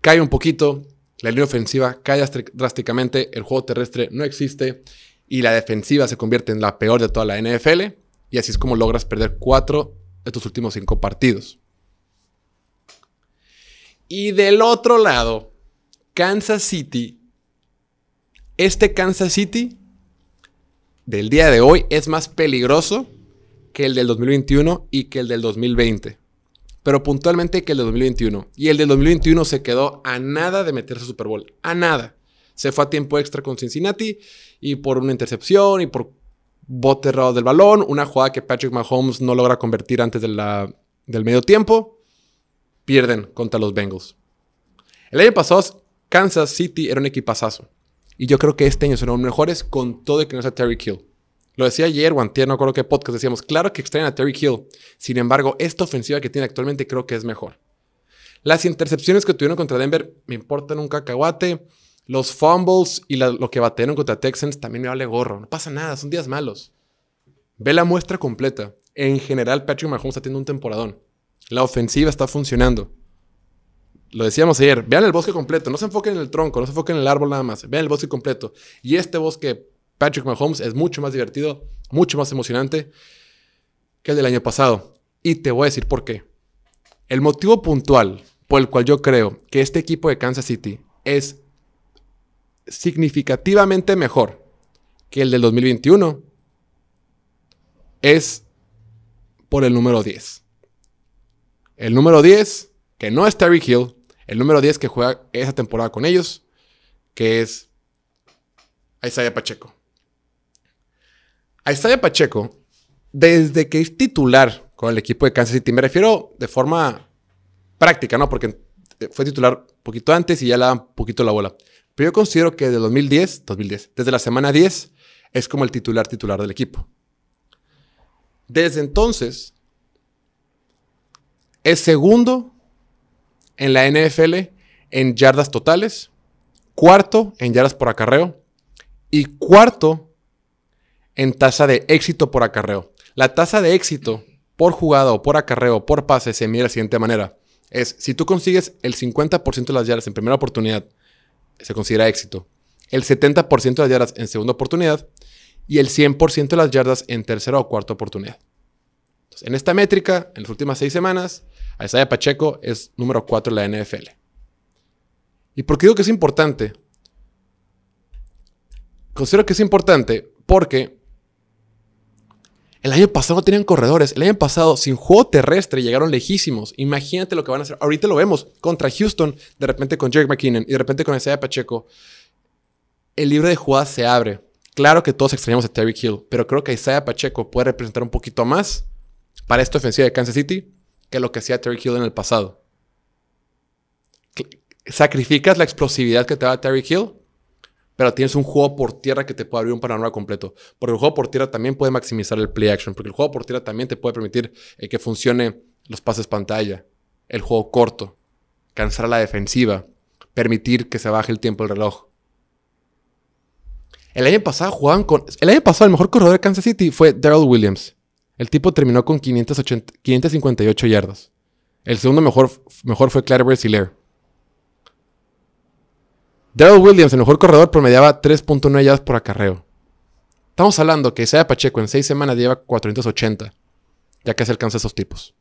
[0.00, 0.82] cae un poquito.
[1.20, 3.30] La línea ofensiva cae drásticamente.
[3.36, 4.82] El juego terrestre no existe.
[5.28, 7.82] Y la defensiva se convierte en la peor de toda la NFL.
[8.30, 11.58] Y así es como logras perder cuatro de tus últimos cinco partidos.
[14.08, 15.52] Y del otro lado,
[16.14, 17.20] Kansas City.
[18.56, 19.76] Este Kansas City
[21.06, 23.06] del día de hoy es más peligroso
[23.72, 26.18] que el del 2021 y que el del 2020.
[26.86, 28.46] Pero puntualmente que el del 2021.
[28.54, 31.52] Y el del 2021 se quedó a nada de meterse a Super Bowl.
[31.62, 32.14] A nada.
[32.54, 34.20] Se fue a tiempo extra con Cincinnati
[34.60, 36.12] y por una intercepción y por
[36.68, 37.84] bote errado del balón.
[37.88, 40.72] Una jugada que Patrick Mahomes no logra convertir antes de la,
[41.06, 41.98] del medio tiempo.
[42.84, 44.14] Pierden contra los Bengals.
[45.10, 47.68] El año pasado Kansas City era un equipazazo.
[48.16, 50.76] Y yo creo que este año los mejores con todo el que no sea Terry
[50.76, 51.04] Kill.
[51.56, 53.42] Lo decía ayer o antier, no acuerdo qué podcast decíamos.
[53.42, 54.66] Claro que extrañan a Terry Kill.
[54.98, 57.58] Sin embargo, esta ofensiva que tiene actualmente creo que es mejor.
[58.42, 61.66] Las intercepciones que tuvieron contra Denver me importan un cacahuate.
[62.06, 65.40] Los fumbles y lo que batearon contra Texans también me vale gorro.
[65.40, 66.72] No pasa nada, son días malos.
[67.58, 68.74] Ve la muestra completa.
[68.94, 70.98] En general, Patrick Mahomes está teniendo un temporadón.
[71.48, 72.92] La ofensiva está funcionando.
[74.10, 76.70] Lo decíamos ayer, vean el bosque completo, no se enfoquen en el tronco, no se
[76.70, 78.52] enfoquen en el árbol nada más, vean el bosque completo.
[78.82, 82.90] Y este bosque, Patrick Mahomes, es mucho más divertido, mucho más emocionante
[84.02, 84.94] que el del año pasado.
[85.22, 86.24] Y te voy a decir por qué.
[87.08, 91.36] El motivo puntual por el cual yo creo que este equipo de Kansas City es
[92.66, 94.44] significativamente mejor
[95.10, 96.22] que el del 2021
[98.02, 98.44] es
[99.48, 100.42] por el número 10.
[101.76, 103.94] El número 10, que no es Terry Hill,
[104.26, 106.44] el número 10 que juega esa temporada con ellos,
[107.14, 107.68] que es
[109.02, 109.75] Isaiah Pacheco.
[111.70, 112.50] Isaiah Pacheco,
[113.12, 117.08] desde que es titular con el equipo de Kansas City, me refiero de forma
[117.78, 118.28] práctica, ¿no?
[118.28, 118.58] Porque
[119.10, 121.54] fue titular poquito antes y ya le da un poquito la bola.
[121.94, 124.92] Pero yo considero que desde 2010, 2010, desde la semana 10,
[125.32, 126.88] es como el titular titular del equipo.
[128.48, 129.54] Desde entonces,
[131.64, 132.54] es segundo
[133.56, 134.50] en la NFL
[134.90, 136.10] en yardas totales,
[136.74, 138.40] cuarto en yardas por acarreo
[139.10, 140.12] y cuarto
[141.16, 142.92] en tasa de éxito por acarreo.
[143.14, 144.24] La tasa de éxito
[144.56, 147.36] por jugada o por acarreo por pase se mide de la siguiente manera.
[147.70, 150.86] Es si tú consigues el 50% de las yardas en primera oportunidad,
[151.58, 152.46] se considera éxito.
[152.90, 155.08] El 70% de las yardas en segunda oportunidad
[155.66, 158.38] y el 100% de las yardas en tercera o cuarta oportunidad.
[159.42, 161.44] en esta métrica, en las últimas seis semanas,
[161.82, 164.08] Isaiah Pacheco es número 4 en la NFL.
[165.54, 166.72] ¿Y por qué digo que es importante?
[169.16, 170.95] considero que es importante porque
[172.86, 174.12] el año pasado no tenían corredores.
[174.12, 176.72] El año pasado, sin juego terrestre, llegaron lejísimos.
[176.76, 177.76] Imagínate lo que van a hacer.
[177.80, 181.40] Ahorita lo vemos contra Houston, de repente con Jake McKinnon y de repente con Isaiah
[181.40, 181.86] Pacheco.
[183.16, 184.40] El libro de jugadas se abre.
[184.76, 188.08] Claro que todos extrañamos a Terry Hill, pero creo que Isaiah Pacheco puede representar un
[188.08, 188.84] poquito más
[189.48, 190.72] para esta ofensiva de Kansas City
[191.10, 192.62] que lo que hacía Terry Hill en el pasado.
[194.86, 197.14] Sacrificas la explosividad que te da Terry Hill,
[197.96, 200.54] pero tienes un juego por tierra que te puede abrir un panorama completo.
[200.78, 203.44] Porque el juego por tierra también puede maximizar el play action, porque el juego por
[203.44, 206.84] tierra también te puede permitir eh, que funcione los pases pantalla,
[207.28, 208.16] el juego corto,
[208.74, 209.86] cansar la defensiva,
[210.34, 212.06] permitir que se baje el tiempo del reloj.
[214.14, 215.24] El año pasado jugaban con.
[215.40, 217.96] El año pasado, el mejor corredor de Kansas City fue Daryl Williams.
[218.38, 221.32] El tipo terminó con 558 yardas.
[221.84, 222.50] El segundo mejor,
[222.84, 223.92] mejor fue Claire Brasileir.
[226.56, 229.66] Daryl Williams, el mejor corredor, promediaba 3.9 yardas por acarreo.
[230.48, 233.52] Estamos hablando que Isaiah Pacheco en 6 semanas lleva 480,
[234.24, 235.34] ya que se alcanza esos tipos.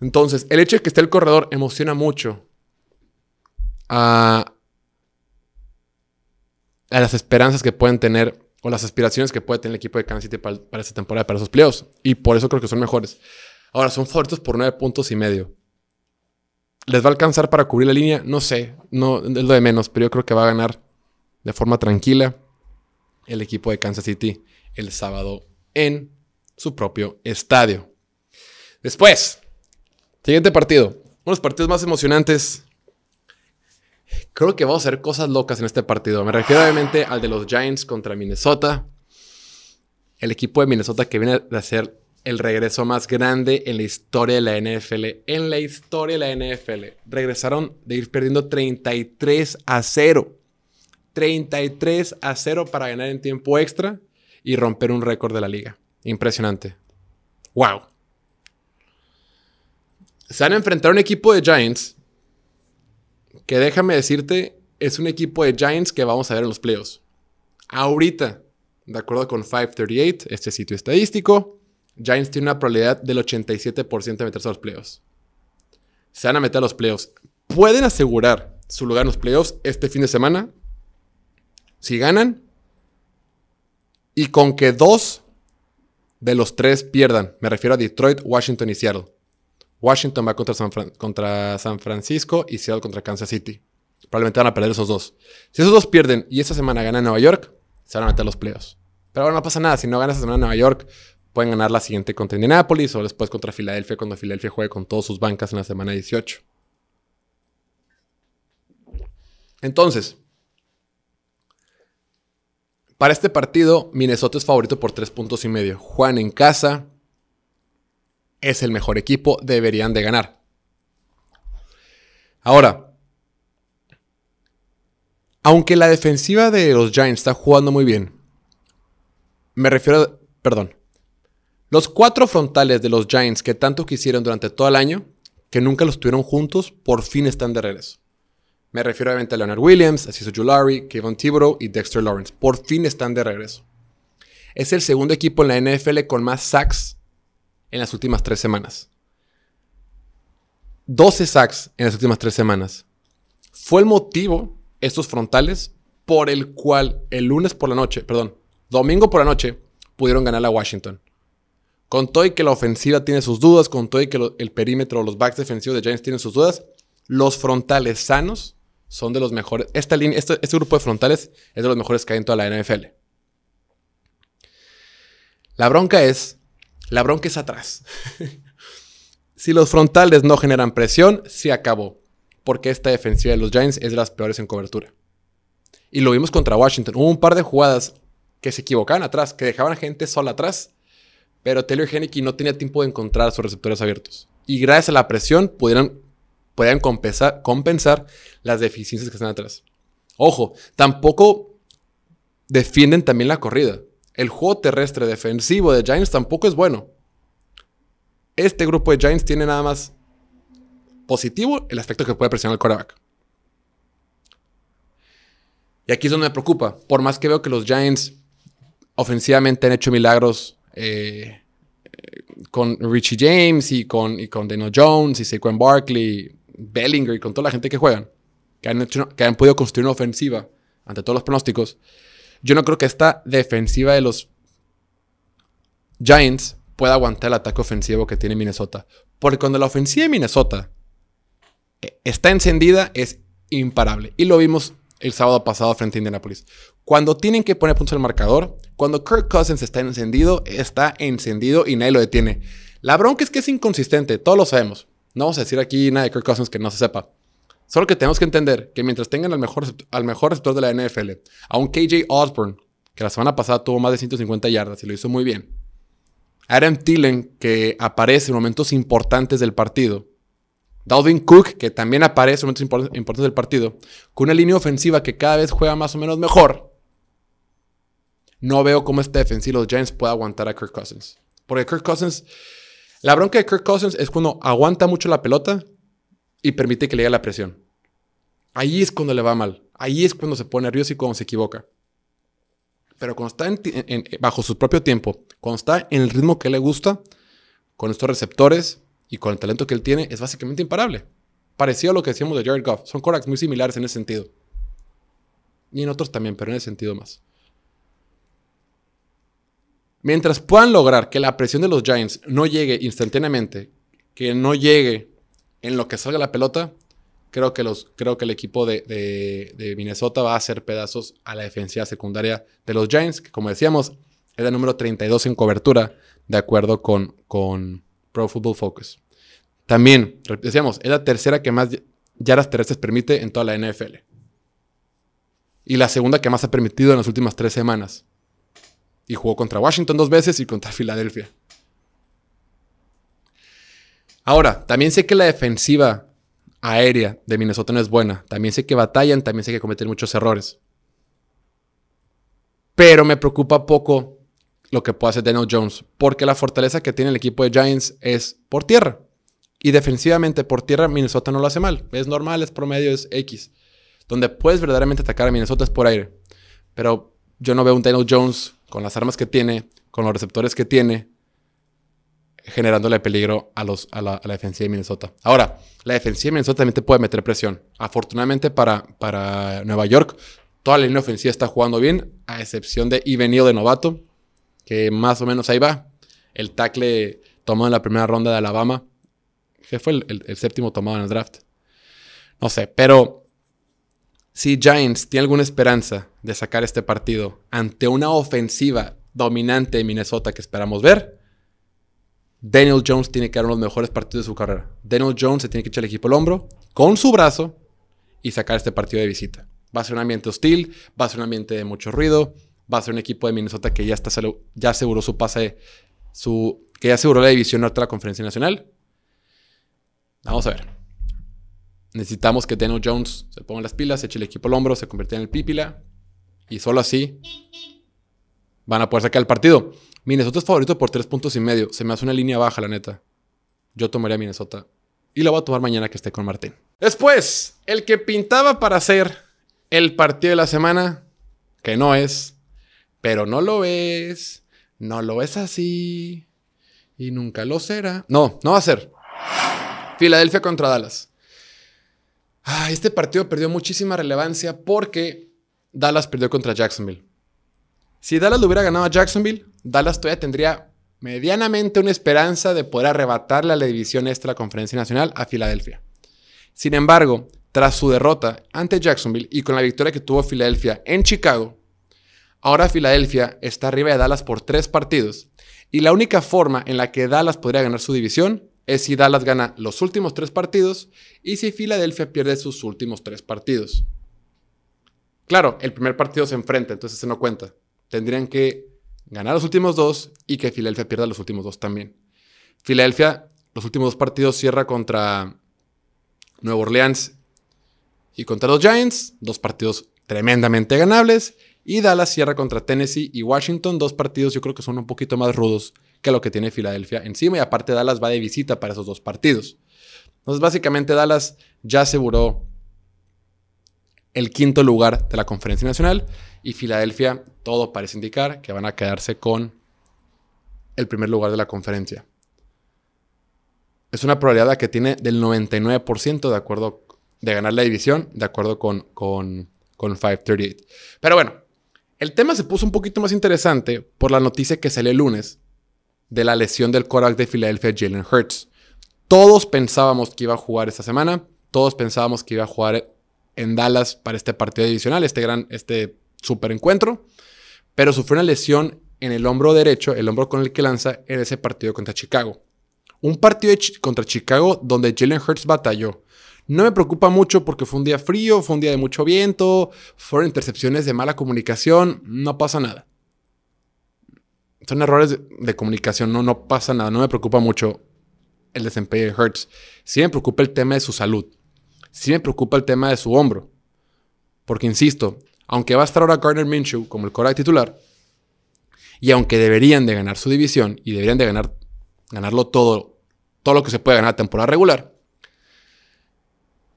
[0.00, 2.46] Entonces, el hecho de que esté el corredor emociona mucho
[3.90, 4.54] a,
[6.88, 10.06] a las esperanzas que pueden tener o las aspiraciones que puede tener el equipo de
[10.06, 11.84] Kansas City para, esta temporada, para esos playoffs.
[12.02, 13.20] Y por eso creo que son mejores.
[13.70, 15.54] Ahora, son favoritos por nueve puntos y medio.
[16.86, 18.22] ¿Les va a alcanzar para cubrir la línea?
[18.24, 20.80] No sé, no es lo de menos, pero yo creo que va a ganar
[21.44, 22.36] de forma tranquila
[23.26, 24.42] el equipo de Kansas City
[24.74, 26.10] el sábado en
[26.56, 27.88] su propio estadio.
[28.82, 29.40] Después,
[30.24, 30.88] siguiente partido.
[30.88, 32.64] Uno de los partidos más emocionantes
[34.32, 36.24] Creo que vamos a hacer cosas locas en este partido.
[36.24, 38.86] Me refiero obviamente al de los Giants contra Minnesota.
[40.18, 44.36] El equipo de Minnesota que viene de hacer el regreso más grande en la historia
[44.36, 45.04] de la NFL.
[45.26, 46.84] En la historia de la NFL.
[47.06, 50.38] Regresaron de ir perdiendo 33 a 0.
[51.12, 54.00] 33 a 0 para ganar en tiempo extra
[54.42, 55.76] y romper un récord de la liga.
[56.04, 56.76] Impresionante.
[57.54, 57.82] ¡Wow!
[60.28, 61.96] Se van a enfrentar a un equipo de Giants
[63.46, 67.02] que déjame decirte, es un equipo de Giants que vamos a ver en los playoffs.
[67.68, 68.42] Ahorita,
[68.86, 71.58] de acuerdo con 538, este sitio estadístico,
[71.96, 75.02] Giants tiene una probabilidad del 87% de meterse a los playoffs.
[76.12, 77.10] Se van a meter a los playoffs.
[77.46, 80.50] Pueden asegurar su lugar en los playoffs este fin de semana
[81.78, 82.42] si ganan
[84.14, 85.22] y con que dos
[86.20, 87.36] de los tres pierdan.
[87.40, 89.04] Me refiero a Detroit, Washington y Seattle.
[89.80, 93.60] Washington va contra San, Francisco y Seattle contra Kansas City.
[94.08, 95.14] Probablemente van a perder esos dos.
[95.50, 97.52] Si esos dos pierden y esta semana ganan Nueva York,
[97.84, 98.78] se van a meter los playoffs.
[99.12, 99.76] Pero ahora no pasa nada.
[99.76, 100.86] Si no ganan esta semana Nueva York,
[101.32, 105.04] pueden ganar la siguiente contra Indianapolis o después contra Filadelfia cuando Filadelfia juegue con todas
[105.04, 106.40] sus bancas en la semana 18.
[109.62, 110.16] Entonces,
[112.98, 115.78] para este partido, Minnesota es favorito por tres puntos y medio.
[115.78, 116.86] Juan en casa,
[118.40, 120.40] es el mejor equipo, deberían de ganar.
[122.42, 122.92] Ahora,
[125.44, 128.12] aunque la defensiva de los Giants está jugando muy bien,
[129.54, 130.74] me refiero, a, perdón,
[131.72, 135.06] los cuatro frontales de los Giants que tanto quisieron durante todo el año,
[135.48, 137.98] que nunca los tuvieron juntos, por fin están de regreso.
[138.72, 142.30] Me refiero a Leonard Williams, a Cesar Julari, Kevin Thibodeau y Dexter Lawrence.
[142.38, 143.64] Por fin están de regreso.
[144.54, 146.98] Es el segundo equipo en la NFL con más sacks
[147.70, 148.90] en las últimas tres semanas.
[150.88, 152.84] 12 sacks en las últimas tres semanas.
[153.50, 155.72] Fue el motivo, estos frontales,
[156.04, 158.36] por el cual el lunes por la noche, perdón,
[158.68, 159.58] domingo por la noche,
[159.96, 161.00] pudieron ganar a Washington.
[161.92, 165.02] Con todo y que la ofensiva tiene sus dudas, con todo y que el perímetro,
[165.02, 166.64] los backs defensivos de Giants tienen sus dudas,
[167.06, 168.56] los frontales sanos
[168.88, 169.66] son de los mejores.
[169.74, 172.36] Esta línea, este, este grupo de frontales es de los mejores que hay en toda
[172.36, 172.86] la NFL.
[175.56, 176.38] La bronca es
[176.88, 177.84] la bronca es atrás.
[179.36, 182.00] si los frontales no generan presión, se acabó.
[182.42, 184.94] Porque esta defensiva de los Giants es de las peores en cobertura.
[185.90, 186.94] Y lo vimos contra Washington.
[186.96, 187.92] Hubo un par de jugadas
[188.40, 190.70] que se equivocaban atrás, que dejaban a gente sola atrás.
[191.42, 191.88] Pero Taylor
[192.22, 194.28] no tenía tiempo de encontrar sus receptores abiertos.
[194.46, 196.00] Y gracias a la presión pudieran,
[196.54, 198.06] podían compensar, compensar
[198.42, 199.64] las deficiencias que están atrás.
[200.16, 201.58] Ojo, tampoco
[202.48, 203.80] defienden también la corrida
[204.14, 206.88] el juego terrestre defensivo de Giants tampoco es bueno.
[208.36, 209.92] Este grupo de Giants tiene nada más
[211.06, 212.94] positivo el aspecto que puede presionar al quarterback.
[215.86, 216.76] Y aquí es donde me preocupa.
[216.88, 218.14] Por más que veo que los Giants
[218.94, 221.42] ofensivamente han hecho milagros eh,
[222.50, 227.44] con Richie James y con, y con Jones y Saquon Barkley, Bellinger y con toda
[227.44, 228.08] la gente que juegan,
[228.60, 230.48] que han, que han podido construir una ofensiva
[230.84, 231.78] ante todos los pronósticos,
[232.42, 234.28] yo no creo que esta defensiva de los
[236.02, 238.86] Giants pueda aguantar el ataque ofensivo que tiene Minnesota.
[239.18, 240.70] Porque cuando la ofensiva de Minnesota
[241.80, 244.12] eh, está encendida, es imparable.
[244.16, 246.46] Y lo vimos el sábado pasado frente a Indianapolis.
[246.84, 251.76] Cuando tienen que poner puntos al marcador, cuando Kirk Cousins está encendido, está encendido y
[251.76, 252.40] nadie lo detiene.
[252.80, 254.88] La bronca es que es inconsistente, todos lo sabemos.
[255.14, 257.10] No vamos a decir aquí nada de Kirk Cousins que no se sepa.
[257.66, 260.72] Solo que tenemos que entender que mientras tengan al mejor, al mejor receptor de la
[260.72, 261.10] NFL,
[261.48, 262.56] a un KJ Osborne,
[262.94, 265.50] que la semana pasada tuvo más de 150 yardas y lo hizo muy bien,
[266.48, 270.06] Adam Thielen, que aparece en momentos importantes del partido,
[270.84, 273.78] Dalvin Cook, que también aparece en momentos importantes del partido,
[274.14, 276.72] con una línea ofensiva que cada vez juega más o menos mejor,
[278.40, 281.16] no veo cómo este defensivo de los Giants pueda aguantar a Kirk Cousins.
[281.46, 282.24] Porque Kirk Cousins,
[283.00, 285.64] la bronca de Kirk Cousins es cuando aguanta mucho la pelota
[286.42, 287.62] y permite que le llegue la presión.
[288.52, 289.62] Ahí es cuando le va mal.
[289.74, 291.64] Ahí es cuando se pone nervioso y cuando se equivoca.
[292.98, 293.48] Pero cuando está
[294.20, 297.00] bajo su propio tiempo, cuando está en el ritmo que le gusta,
[297.76, 298.81] con estos receptores
[299.12, 301.04] y con el talento que él tiene, es básicamente imparable.
[301.58, 302.86] Parecido a lo que decíamos de Jared Goff.
[302.86, 304.26] Son coracks muy similares en ese sentido.
[305.70, 307.20] Y en otros también, pero en ese sentido más.
[310.00, 313.70] Mientras puedan lograr que la presión de los Giants no llegue instantáneamente,
[314.14, 315.10] que no llegue
[315.60, 316.72] en lo que salga la pelota,
[317.30, 321.42] creo que, los, creo que el equipo de, Minnesota va a hacer pedazos a la
[321.42, 323.92] defensiva secundaria de los Giants, que como decíamos,
[324.38, 325.98] es el número 32 en cobertura,
[326.28, 329.01] de acuerdo con, con Pro Football Focus.
[329.66, 331.70] También, decíamos, es la tercera que más
[332.18, 333.96] yardas terrestres permite en toda la NFL.
[335.64, 338.04] Y la segunda que más ha permitido en las últimas tres semanas.
[339.06, 341.28] Y jugó contra Washington dos veces y contra Filadelfia.
[344.24, 346.06] Ahora, también sé que la defensiva
[346.60, 348.24] aérea de Minnesota no es buena.
[348.28, 350.58] También sé que batallan, también sé que cometen muchos errores.
[352.74, 354.18] Pero me preocupa poco
[354.70, 357.96] lo que puede hacer Daniel Jones, porque la fortaleza que tiene el equipo de Giants
[358.00, 359.00] es por tierra.
[359.62, 361.84] Y defensivamente por tierra Minnesota no lo hace mal.
[361.92, 363.52] Es normal, es promedio, es X.
[364.08, 366.10] Donde puedes verdaderamente atacar a Minnesota es por aire.
[366.74, 370.56] Pero yo no veo un Daniel Jones con las armas que tiene, con los receptores
[370.56, 371.08] que tiene,
[372.44, 375.12] generándole peligro a, los, a, la, defensiva de Minnesota.
[375.22, 377.62] Ahora, la defensiva de Minnesota también te puede meter presión.
[377.78, 380.16] Afortunadamente para, para Nueva York,
[380.64, 384.00] toda la línea ofensiva está jugando bien, a excepción de Ivenio de novato,
[384.64, 385.86] que más o menos ahí va.
[386.34, 388.84] El tackle tomado en la primera ronda de Alabama,
[389.68, 391.38] que fue el, séptimo tomado en el draft.
[392.40, 393.26] No sé, pero
[394.32, 400.32] si Giants tiene alguna esperanza de sacar este partido ante una ofensiva dominante de Minnesota
[400.32, 401.18] que esperamos ver,
[402.40, 404.68] Daniel Jones tiene que dar los mejores partidos de su carrera.
[404.82, 407.56] Daniel Jones se tiene que echar el equipo al hombro con su brazo
[408.20, 409.48] y sacar este partido de visita.
[409.74, 412.34] Va a ser un ambiente hostil, va a ser un ambiente de mucho ruido,
[412.72, 414.10] va a ser un equipo de Minnesota que ya, está,
[414.54, 415.58] ya aseguró su pase,
[416.12, 418.66] su, que ya aseguró la división norte de la conferencia nacional.
[420.24, 420.66] Vamos a ver.
[421.94, 425.16] Necesitamos que Daniel Jones se ponga las pilas, eche el equipo al hombro, se convierta
[425.16, 425.82] en el pípila
[426.48, 427.20] y solo así
[428.66, 429.72] van a poder sacar el partido.
[430.04, 431.72] Minnesota es favorito por tres puntos y medio.
[431.72, 433.02] Se me hace una línea baja, la neta.
[433.74, 434.66] Yo tomaría Minnesota.
[435.14, 436.54] Y lo voy a tomar mañana que esté con Martín.
[436.80, 439.16] Después, el que pintaba para ser
[439.70, 441.04] el partido de la semana,
[441.62, 442.36] que no es,
[443.00, 444.44] pero no lo es,
[444.78, 446.26] no lo es así,
[446.96, 448.04] y nunca lo será.
[448.08, 448.90] No, no va a ser.
[450.02, 451.10] Filadelfia contra Dallas.
[452.42, 455.30] Ah, este partido perdió muchísima relevancia porque
[455.70, 457.04] Dallas perdió contra Jacksonville.
[458.00, 462.88] Si Dallas lo hubiera ganado a Jacksonville, Dallas todavía tendría medianamente una esperanza de poder
[462.88, 465.80] arrebatarle a la división extra de la Conferencia Nacional a Filadelfia.
[466.52, 471.04] Sin embargo, tras su derrota ante Jacksonville y con la victoria que tuvo Filadelfia en
[471.04, 471.60] Chicago,
[472.40, 475.28] ahora Filadelfia está arriba de Dallas por tres partidos
[475.70, 479.24] y la única forma en la que Dallas podría ganar su división es si Dallas
[479.24, 480.88] gana los últimos tres partidos
[481.22, 483.84] y si Filadelfia pierde sus últimos tres partidos.
[485.26, 487.54] Claro, el primer partido se enfrenta, entonces se no cuenta
[487.92, 488.70] tendrían que
[489.04, 491.94] ganar los últimos dos y que Filadelfia pierda los últimos dos también.
[492.62, 495.38] Filadelfia, los últimos dos partidos cierra contra
[496.40, 497.18] Nueva Orleans
[498.16, 501.36] y contra los Giants, dos partidos tremendamente ganables.
[501.66, 505.18] Y Dallas cierra contra Tennessee y Washington, dos partidos yo creo que son un poquito
[505.18, 507.38] más rudos que lo que tiene Filadelfia encima.
[507.38, 509.56] Y aparte Dallas va de visita para esos dos partidos.
[510.18, 512.44] Entonces básicamente Dallas ya aseguró
[514.14, 516.06] el quinto lugar de la conferencia nacional
[516.42, 519.54] y Filadelfia, todo parece indicar que van a quedarse con
[520.76, 522.04] el primer lugar de la conferencia.
[523.90, 526.84] Es una probabilidad que tiene del 99% de acuerdo
[527.20, 530.64] de ganar la división, de acuerdo con, con, con 538.
[531.00, 531.34] Pero bueno,
[531.98, 535.38] el tema se puso un poquito más interesante por la noticia que salió el lunes
[536.12, 538.48] de la lesión del quarterback de Filadelfia, Jalen Hurts.
[539.08, 542.92] Todos pensábamos que iba a jugar esta semana, todos pensábamos que iba a jugar
[543.34, 547.06] en Dallas para este partido divisional, este gran, este super encuentro,
[547.74, 551.18] pero sufrió una lesión en el hombro derecho, el hombro con el que lanza en
[551.18, 552.42] ese partido contra Chicago.
[553.00, 556.04] Un partido contra Chicago donde Jalen Hurts batalló.
[556.46, 559.70] No me preocupa mucho porque fue un día frío, fue un día de mucho viento,
[559.96, 562.86] fueron intercepciones de mala comunicación, no pasa nada.
[564.66, 567.80] Son errores de, comunicación, no, no pasa nada, no me preocupa mucho
[568.54, 569.48] el desempeño de Hurts.
[569.84, 571.26] Sí me preocupa el tema de su salud,
[571.90, 573.50] sí me preocupa el tema de su hombro.
[574.44, 577.78] Porque insisto, aunque va a estar ahora Gardner Minshew como el coreback titular,
[579.00, 581.52] y aunque deberían de ganar su división y deberían de ganar,
[582.10, 583.00] ganarlo todo,
[583.42, 584.92] todo lo que se puede ganar temporada regular,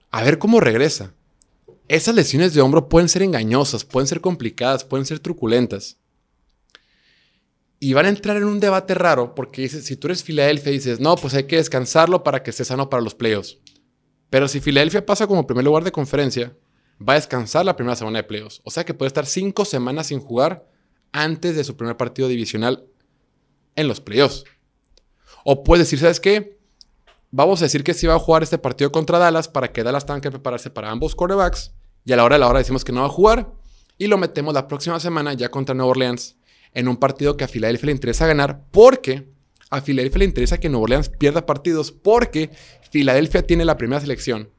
[0.09, 1.13] a ver cómo regresa.
[1.87, 5.97] Esas lesiones de hombro pueden ser engañosas, pueden ser complicadas, pueden ser truculentas.
[7.79, 10.99] Y van a entrar en un debate raro porque dices, si tú eres Filadelfia dices,
[10.99, 13.59] no, pues hay que descansarlo para que esté sano para los playoffs.
[14.29, 16.55] Pero si Filadelfia pasa como primer lugar de conferencia,
[16.97, 18.61] va a descansar la primera semana de playoffs.
[18.63, 20.67] O sea que puede estar cinco semanas sin jugar
[21.11, 22.85] antes de su primer partido divisional
[23.75, 24.45] en los playoffs.
[25.43, 26.55] O puede decir, ¿sabes qué?
[27.35, 30.05] vamos a decir que sí va a jugar este partido contra Dallas para que Dallas
[30.05, 31.73] tenga que prepararse para ambos quarterbacks.
[32.05, 33.51] Y a la hora de la hora decimos que no va a jugar.
[33.97, 36.37] Y lo metemos la próxima semana ya contra Nueva Orleans
[36.75, 39.27] en un partido que a Filadelfia le interesa ganar porque
[39.71, 42.51] a Filadelfia le interesa que Nueva Orleans pierda partidos porque
[42.91, 44.49] Filadelfia tiene la primera selección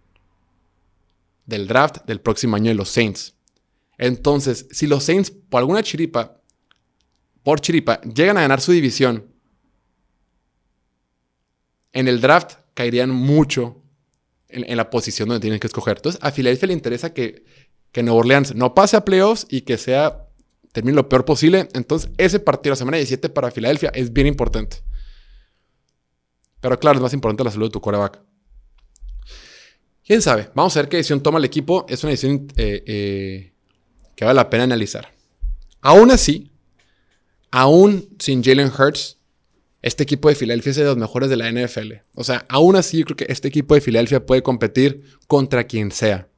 [1.44, 3.36] del draft del próximo año de los Saints.
[3.98, 6.40] Entonces, si los Saints por alguna chiripa,
[7.44, 9.36] por chiripa, llegan a ganar su división
[11.96, 13.82] en el draft caerían mucho
[14.48, 15.96] en, la posición donde tienen que escoger.
[15.96, 17.44] Entonces, a Philadelphia le interesa que,
[17.90, 20.25] que Orleans no pase a playoffs y que sea,
[20.76, 21.70] termine lo peor posible.
[21.72, 24.82] Entonces, ese partido, la semana 17 para Filadelfia, es bien importante.
[26.60, 28.20] Pero claro, es más importante la salud de tu coreback.
[30.04, 30.50] ¿Quién sabe?
[30.54, 31.86] Vamos a ver qué decisión toma el equipo.
[31.88, 33.52] Es una decisión eh, eh,
[34.14, 35.14] que vale la pena analizar.
[35.80, 36.52] Aún así,
[37.50, 39.16] aún sin Jalen Hurts,
[39.80, 41.92] este equipo de Filadelfia es de los mejores de la NFL.
[42.14, 45.90] O sea, aún así yo creo que este equipo de Filadelfia puede competir contra quien
[45.90, 46.28] sea.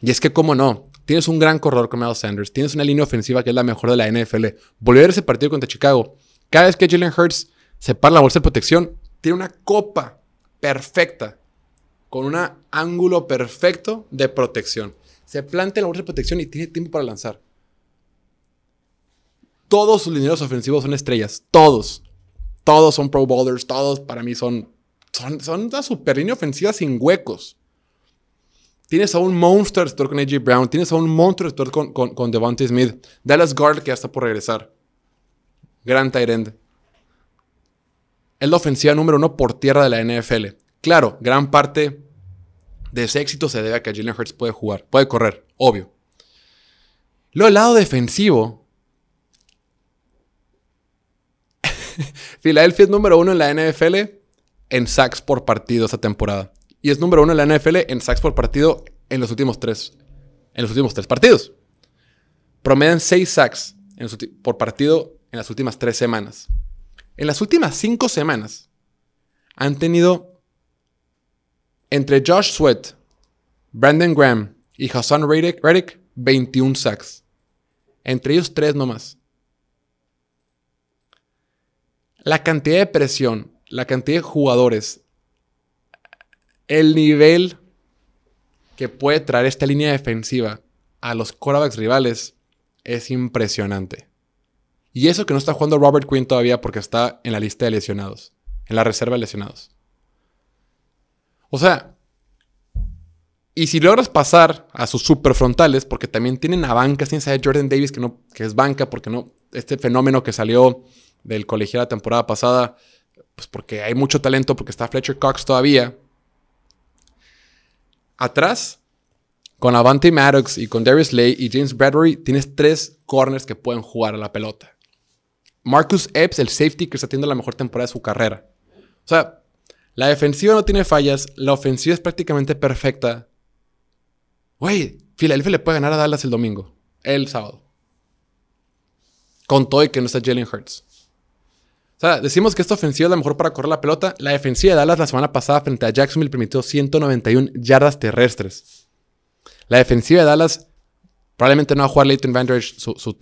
[0.00, 0.87] Y es que, ¿cómo no?
[1.08, 3.90] Tienes un gran corredor como Miles Sanders, tienes una línea ofensiva que es la mejor
[3.90, 4.44] de la NFL.
[4.78, 6.16] Volver ese partido contra Chicago.
[6.50, 10.20] Cada vez que Jalen Hurts se para la bolsa de protección, tiene una copa
[10.60, 11.38] perfecta,
[12.10, 12.36] con un
[12.70, 14.94] ángulo perfecto de protección.
[15.24, 17.40] Se plantea la bolsa de protección y tiene tiempo para lanzar.
[19.68, 21.42] Todos sus lineros ofensivos son estrellas.
[21.50, 22.02] Todos.
[22.64, 23.66] Todos son pro bowlers.
[23.66, 24.68] Todos para mí son,
[25.12, 27.56] son, son una super línea ofensiva sin huecos.
[28.88, 30.68] Tienes a un monster store con AJ Brown.
[30.68, 33.06] Tienes a un monster store con, con, Devontae Smith.
[33.22, 34.72] Dallas Guard que ya está por regresar.
[35.84, 36.54] Gran Tyrend.
[38.40, 40.46] Es la ofensiva número uno por tierra de la NFL.
[40.80, 42.02] Claro, gran parte
[42.90, 45.92] de ese éxito se debe a que Jalen Hurts puede jugar, puede correr, obvio.
[47.32, 48.64] Lo del lado defensivo,
[52.40, 53.96] Filadelfia es número uno en la NFL
[54.70, 56.52] en sacks por partido esta temporada.
[56.88, 59.92] Y es número uno en la NFL en sacks por partido en los últimos tres,
[60.54, 61.52] en los últimos tres partidos.
[62.62, 63.76] Promedian seis sacks
[64.40, 66.48] por partido en las últimas tres semanas.
[67.18, 68.70] En las últimas cinco semanas
[69.54, 70.40] han tenido
[71.90, 72.94] entre Josh Sweat,
[73.70, 77.22] Brandon Graham y Hassan Reddick 21 sacks.
[78.02, 79.18] Entre ellos tres nomás.
[82.24, 85.02] la cantidad de presión, la cantidad de jugadores,
[86.68, 87.58] el nivel
[88.76, 90.60] que puede traer esta línea defensiva
[91.00, 92.34] a los quarterbacks rivales
[92.84, 94.08] es impresionante.
[94.92, 97.72] Y eso que no está jugando Robert Quinn todavía porque está en la lista de
[97.72, 98.32] lesionados,
[98.66, 99.70] en la reserva de lesionados.
[101.50, 101.96] O sea,
[103.54, 107.36] y si logras pasar a sus super frontales, porque también tienen a bancas, tienes a
[107.42, 110.84] Jordan Davis que, no, que es banca, porque no, este fenómeno que salió
[111.24, 112.76] del colegial la temporada pasada,
[113.34, 115.96] pues porque hay mucho talento, porque está Fletcher Cox todavía.
[118.18, 118.80] Atrás,
[119.58, 123.80] con Avante Maddox y con Darius Lay y James Bradbury, tienes tres corners que pueden
[123.80, 124.76] jugar a la pelota.
[125.62, 128.46] Marcus Epps, el safety que está teniendo la mejor temporada de su carrera.
[129.04, 129.42] O sea,
[129.94, 133.28] la defensiva no tiene fallas, la ofensiva es prácticamente perfecta.
[134.58, 137.62] Güey, Philadelphia le puede ganar a Dallas el domingo, el sábado.
[139.46, 140.84] Con todo y que no está Jalen Hurts.
[141.98, 144.14] O sea, decimos que esta ofensiva es la mejor para correr la pelota.
[144.18, 148.86] La defensiva de Dallas la semana pasada frente a Jacksonville permitió 191 yardas terrestres.
[149.66, 150.68] La defensiva de Dallas
[151.36, 153.16] probablemente no va a jugar Leighton Vander su, su,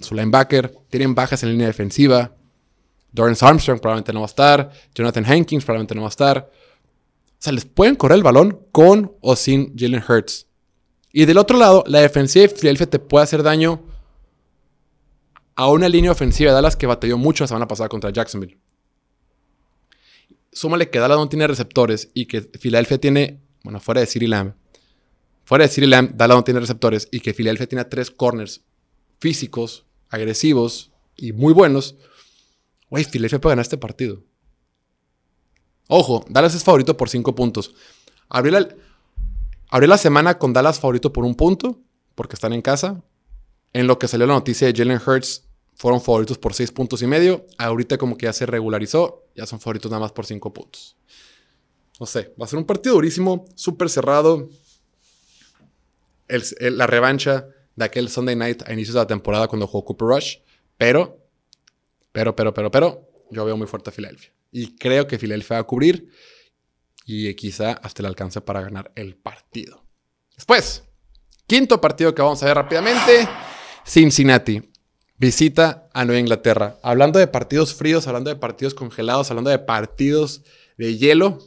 [0.00, 0.74] su, linebacker.
[0.88, 2.34] Tienen bajas en línea defensiva.
[3.12, 4.72] Dorrance Armstrong probablemente no va a estar.
[4.94, 6.50] Jonathan Hankins probablemente no va a estar.
[6.50, 10.46] O sea, les pueden correr el balón con o sin Jalen Hurts.
[11.12, 13.82] Y del otro lado, la defensiva de Philadelphia te puede hacer daño
[15.56, 18.58] a una línea ofensiva de Dallas que batalló mucho la semana pasada contra Jacksonville.
[20.52, 24.54] Súmale que Dallas no tiene receptores y que Philadelphia tiene, bueno, fuera de Siri Lamb,
[25.44, 28.62] fuera de Siri Lamb, Dallas no tiene receptores y que Philadelphia tiene tres corners
[29.18, 31.96] físicos, agresivos y muy buenos.
[32.90, 34.22] Güey, Philadelphia puede ganar este partido.
[35.88, 37.74] Ojo, Dallas es favorito por cinco puntos.
[38.28, 38.68] Abrió la,
[39.70, 41.80] abrió la semana con Dallas favorito por un punto,
[42.14, 43.02] porque están en casa.
[43.72, 45.45] En lo que salió la noticia de Jalen Hurts,
[45.76, 47.46] fueron favoritos por 6 puntos y medio.
[47.58, 50.96] Ahorita como que ya se regularizó, ya son favoritos nada más por 5 puntos.
[52.00, 54.48] No sé, va a ser un partido durísimo, súper cerrado.
[56.60, 57.46] la revancha
[57.76, 60.36] de aquel Sunday night a inicios de la temporada cuando jugó Cooper Rush.
[60.78, 61.18] Pero,
[62.10, 64.32] pero, pero, pero, pero, yo veo muy fuerte a Filadelfia.
[64.50, 66.10] Y creo que Filadelfia va a cubrir
[67.04, 69.84] y quizá hasta le alcance para ganar el partido.
[70.34, 70.84] Después,
[71.46, 73.28] quinto partido que vamos a ver rápidamente.
[73.84, 74.75] Cincinnati
[75.18, 76.78] visita a Nueva Inglaterra.
[76.82, 80.42] Hablando de partidos fríos, hablando de partidos congelados, hablando de partidos
[80.76, 81.38] de hielo.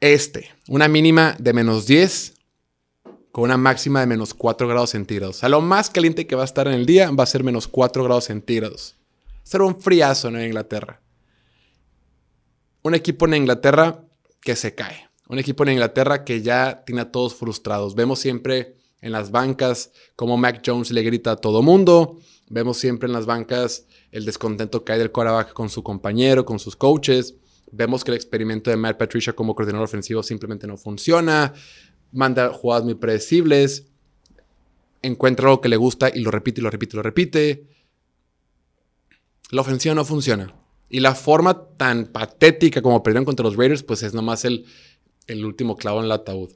[0.00, 2.34] Este, una mínima de menos 10
[3.30, 5.36] con una máxima de menos 4 grados centígrados.
[5.36, 7.44] O sea, lo más caliente que va a estar en el día va a ser
[7.44, 8.96] menos 4 grados centígrados.
[9.42, 11.00] Será un friazo en Nueva Inglaterra.
[12.82, 14.04] Un equipo en Inglaterra
[14.40, 15.08] que se cae.
[15.28, 17.94] Un equipo en Inglaterra que ya tiene a todos frustrados.
[17.94, 22.18] Vemos siempre en las bancas, como Mac Jones le grita a todo mundo.
[22.48, 26.58] Vemos siempre en las bancas el descontento que hay del quarterback con su compañero, con
[26.58, 27.34] sus coaches.
[27.72, 31.52] Vemos que el experimento de Matt Patricia como coordinador ofensivo simplemente no funciona.
[32.12, 33.86] Manda jugadas muy predecibles.
[35.02, 37.66] Encuentra algo que le gusta y lo repite y lo repite y lo repite.
[39.50, 40.54] La ofensiva no funciona.
[40.88, 44.66] Y la forma tan patética como perdieron contra los Raiders, pues es nomás el,
[45.26, 46.52] el último clavo en el ataúd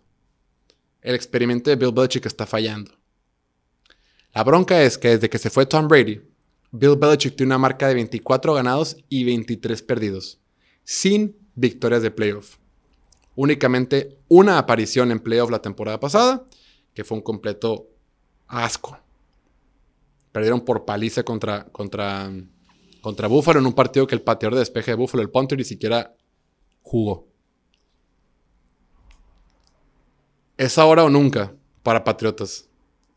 [1.07, 2.91] el experimento de Bill Belichick está fallando.
[4.35, 6.21] La bronca es que desde que se fue Tom Brady,
[6.73, 10.41] Bill Belichick tiene una marca de 24 ganados y 23 perdidos,
[10.83, 12.57] sin victorias de playoff.
[13.37, 16.45] Únicamente una aparición en playoff la temporada pasada,
[16.93, 17.89] que fue un completo
[18.49, 18.99] asco.
[20.33, 22.33] Perdieron por paliza contra, contra,
[23.01, 25.65] contra Buffalo en un partido que el pateador de despeje de Buffalo, el punter, ni
[25.65, 26.17] siquiera
[26.83, 27.29] jugó.
[30.57, 32.69] Es ahora o nunca para Patriotas.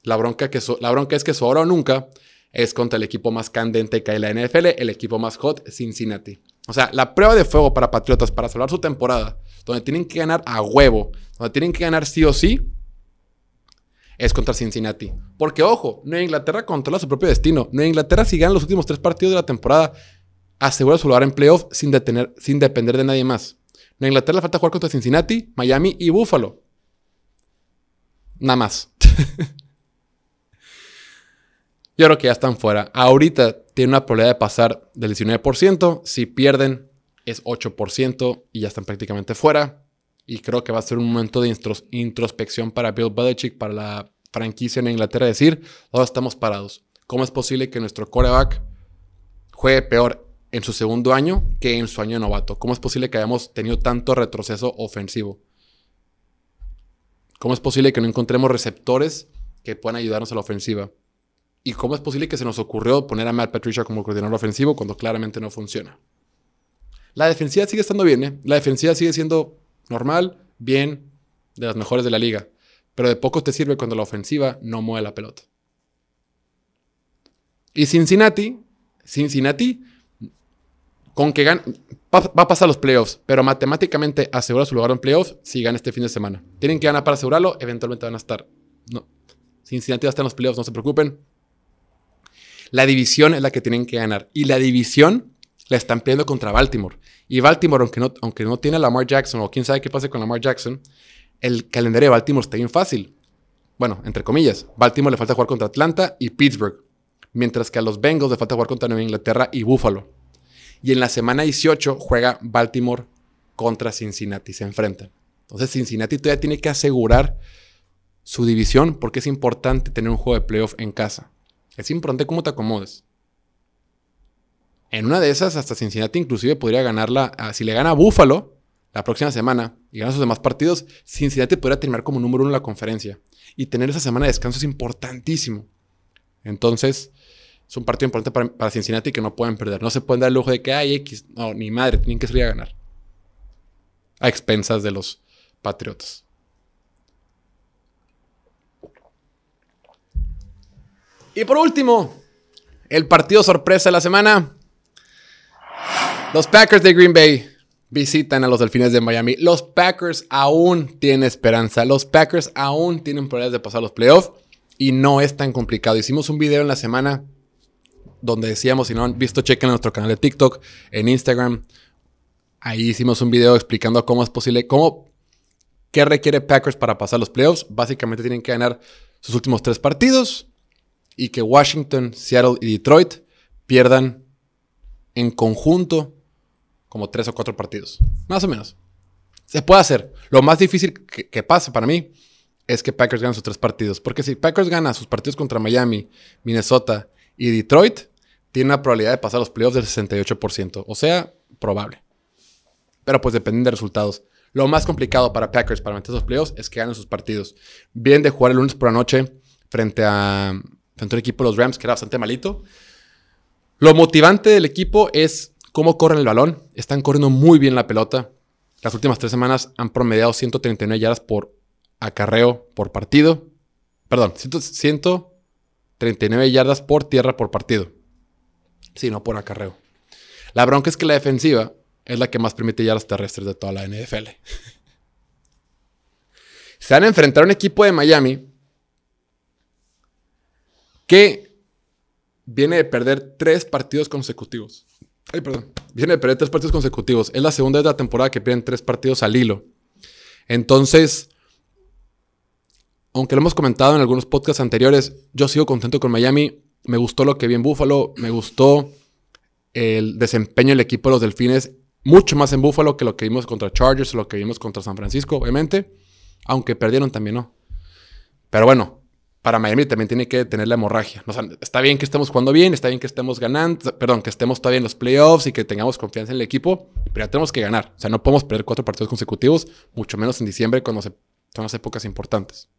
[0.03, 2.09] La bronca, es que su ahora o nunca
[2.51, 5.67] es contra el equipo más candente que hay en la NFL, el equipo más hot,
[5.69, 6.41] Cincinnati.
[6.67, 10.19] O sea, la prueba de fuego para Patriotas para salvar su temporada, donde tienen que
[10.19, 12.61] ganar a huevo, donde tienen que ganar sí o sí,
[14.17, 15.11] es contra Cincinnati.
[15.37, 17.69] Porque, ojo, Nueva Inglaterra controla su propio destino.
[17.71, 19.93] Nueva Inglaterra, si ganan los últimos tres partidos de la temporada,
[20.59, 21.93] asegura su lugar en playoff sin,
[22.37, 23.57] sin depender de nadie más.
[23.97, 26.61] Nueva Inglaterra le falta jugar contra Cincinnati, Miami y Buffalo.
[28.39, 28.89] Nada más.
[31.97, 32.89] Yo creo que ya están fuera.
[32.93, 36.01] Ahorita tiene una probabilidad de pasar del 19%.
[36.05, 36.89] Si pierden,
[37.25, 39.83] es 8% y ya están prácticamente fuera.
[40.25, 41.53] Y creo que va a ser un momento de
[41.91, 45.61] introspección para Bill Belichick, para la franquicia en Inglaterra, decir,
[45.91, 46.85] ¿dónde estamos parados?
[47.07, 48.61] ¿Cómo es posible que nuestro coreback
[49.51, 52.59] juegue peor en su segundo año que en su año novato?
[52.59, 55.39] ¿Cómo es posible que hayamos tenido tanto retroceso ofensivo?
[57.39, 59.29] ¿Cómo es posible que no encontremos receptores
[59.63, 60.91] que puedan ayudarnos a la ofensiva?
[61.63, 64.75] ¿Y cómo es posible que se nos ocurrió poner a Matt Patricia como coordinador ofensivo
[64.75, 65.97] cuando claramente no funciona?
[67.13, 68.39] La defensiva sigue estando bien, ¿eh?
[68.43, 69.57] La defensiva sigue siendo
[69.89, 71.11] normal, bien,
[71.55, 72.49] de las mejores de la liga.
[72.93, 75.43] Pero de poco te sirve cuando la ofensiva no mueve la pelota.
[77.73, 78.59] Y Cincinnati,
[79.05, 79.81] Cincinnati
[81.19, 81.61] con que gane,
[82.15, 85.91] va, a pasar los playoffs, pero matemáticamente asegura su lugar en playoffs si gana este
[85.91, 86.41] fin de semana.
[86.59, 88.47] Tienen que ganar para asegurarlo, eventualmente van a estar.
[88.89, 89.05] No.
[89.65, 91.19] Cincinnati va a en los playoffs, no se preocupen.
[92.71, 94.29] La división es la que tienen que ganar.
[94.31, 95.33] Y la división
[95.67, 96.97] la están peleando contra Baltimore.
[97.27, 100.09] Y Baltimore, aunque no, aunque no tiene a Lamar Jackson, o quién sabe qué pase
[100.09, 100.79] con Lamar Jackson,
[101.41, 103.13] el calendario de Baltimore está bien fácil.
[103.77, 106.81] Bueno, entre comillas, Baltimore le falta jugar contra Atlanta y Pittsburgh.
[107.33, 110.18] Mientras que a los Bengals le falta jugar contra Nueva Inglaterra y Buffalo.
[110.81, 113.05] Y en la semana 18 juega Baltimore
[113.55, 115.11] contra Cincinnati, se enfrentan.
[115.41, 117.37] Entonces Cincinnati todavía tiene que asegurar
[118.23, 121.31] su división porque es importante tener un juego de playoff en casa.
[121.75, 123.03] Es importante cómo te acomodes.
[124.91, 127.31] En una de esas, hasta Cincinnati inclusive podría ganarla.
[127.53, 128.57] si le gana a Buffalo,
[128.93, 132.53] la próxima semana y gana sus demás partidos, Cincinnati podría terminar como número uno en
[132.53, 133.19] la conferencia.
[133.55, 135.67] Y tener esa semana de descanso es importantísimo.
[136.43, 137.11] Entonces,
[137.69, 139.83] es un partido importante para, Cincinnati que no pueden perder.
[139.83, 141.25] No se pueden dar el lujo de que hay X.
[141.35, 142.75] No, ni madre, tienen que salir a ganar.
[144.19, 145.21] A expensas de los
[145.61, 146.25] Patriotas.
[151.35, 152.11] Y por último,
[152.89, 154.57] el partido sorpresa de la semana.
[156.33, 157.47] Los Packers de Green Bay
[157.91, 159.35] visitan a los Delfines de Miami.
[159.37, 161.85] Los Packers aún tienen esperanza.
[161.85, 164.31] Los Packers aún tienen probabilidades de pasar los playoffs.
[164.79, 165.97] Y no es tan complicado.
[165.97, 167.25] Hicimos un video en la semana
[168.21, 170.61] donde decíamos, si no han visto, chequen en nuestro canal de TikTok,
[170.91, 171.65] en Instagram.
[172.59, 175.09] Ahí hicimos un video explicando cómo es posible, cómo,
[175.91, 177.65] qué requiere Packers para pasar los playoffs.
[177.69, 178.79] Básicamente tienen que ganar
[179.21, 180.47] sus últimos tres partidos
[181.15, 183.15] y que Washington, Seattle y Detroit
[183.65, 184.25] pierdan
[185.15, 186.15] en conjunto
[186.87, 187.99] como tres o cuatro partidos.
[188.27, 188.75] Más o menos.
[189.45, 190.13] Se puede hacer.
[190.29, 192.11] Lo más difícil que, pase para mí
[192.67, 193.99] es que Packers ganen sus tres partidos.
[193.99, 196.09] Porque si Packers gana sus partidos contra Miami,
[196.43, 197.09] Minnesota
[197.39, 198.01] y Detroit,
[198.51, 200.83] tiene una probabilidad de pasar los playoffs del 68%.
[200.85, 202.03] O sea, probable.
[203.05, 204.23] Pero pues depende de resultados.
[204.51, 207.55] Lo más complicado para Packers para meter esos playoffs es que ganen sus partidos.
[207.93, 210.61] Vienen de jugar el lunes por la noche frente a,
[210.97, 212.63] frente a un equipo de los Rams que era bastante malito.
[213.77, 216.63] Lo motivante del equipo es cómo corren el balón.
[216.73, 218.31] Están corriendo muy bien la pelota.
[218.81, 221.55] Las últimas tres semanas han promediado 139 yardas por
[222.01, 223.47] acarreo por partido.
[224.09, 224.33] Perdón,
[225.99, 227.91] 139 yardas por tierra por partido.
[228.95, 229.77] Sí, no por acarreo.
[230.53, 231.73] La bronca es que la defensiva
[232.05, 234.29] es la que más permite yardas terrestres de toda la NFL.
[236.79, 238.47] Se van a enfrentar a un equipo de Miami
[241.05, 241.55] que
[242.45, 244.85] viene de perder tres partidos consecutivos.
[245.31, 245.71] Ay, perdón.
[245.93, 247.29] Viene de perder tres partidos consecutivos.
[247.33, 249.65] Es la segunda de la temporada que pierden tres partidos al hilo.
[250.47, 251.29] Entonces,
[253.13, 256.63] aunque lo hemos comentado en algunos podcasts anteriores, yo sigo contento con Miami.
[256.85, 258.13] Me gustó lo que vi en Buffalo.
[258.17, 258.91] Me gustó
[259.73, 261.71] el desempeño del equipo de los Delfines.
[262.03, 264.95] Mucho más en Buffalo que lo que vimos contra Chargers lo que vimos contra San
[264.95, 265.93] Francisco, obviamente.
[266.45, 267.53] Aunque perdieron también, ¿no?
[268.49, 268.99] Pero bueno,
[269.41, 271.23] para Miami también tiene que tener la hemorragia.
[271.61, 274.77] está bien que estemos jugando bien, está bien que estemos ganando, perdón, que estemos todavía
[274.77, 277.93] en los playoffs y que tengamos confianza en el equipo, pero ya tenemos que ganar.
[277.95, 281.13] O sea, no podemos perder cuatro partidos consecutivos, mucho menos en diciembre cuando son
[281.55, 282.69] las épocas importantes.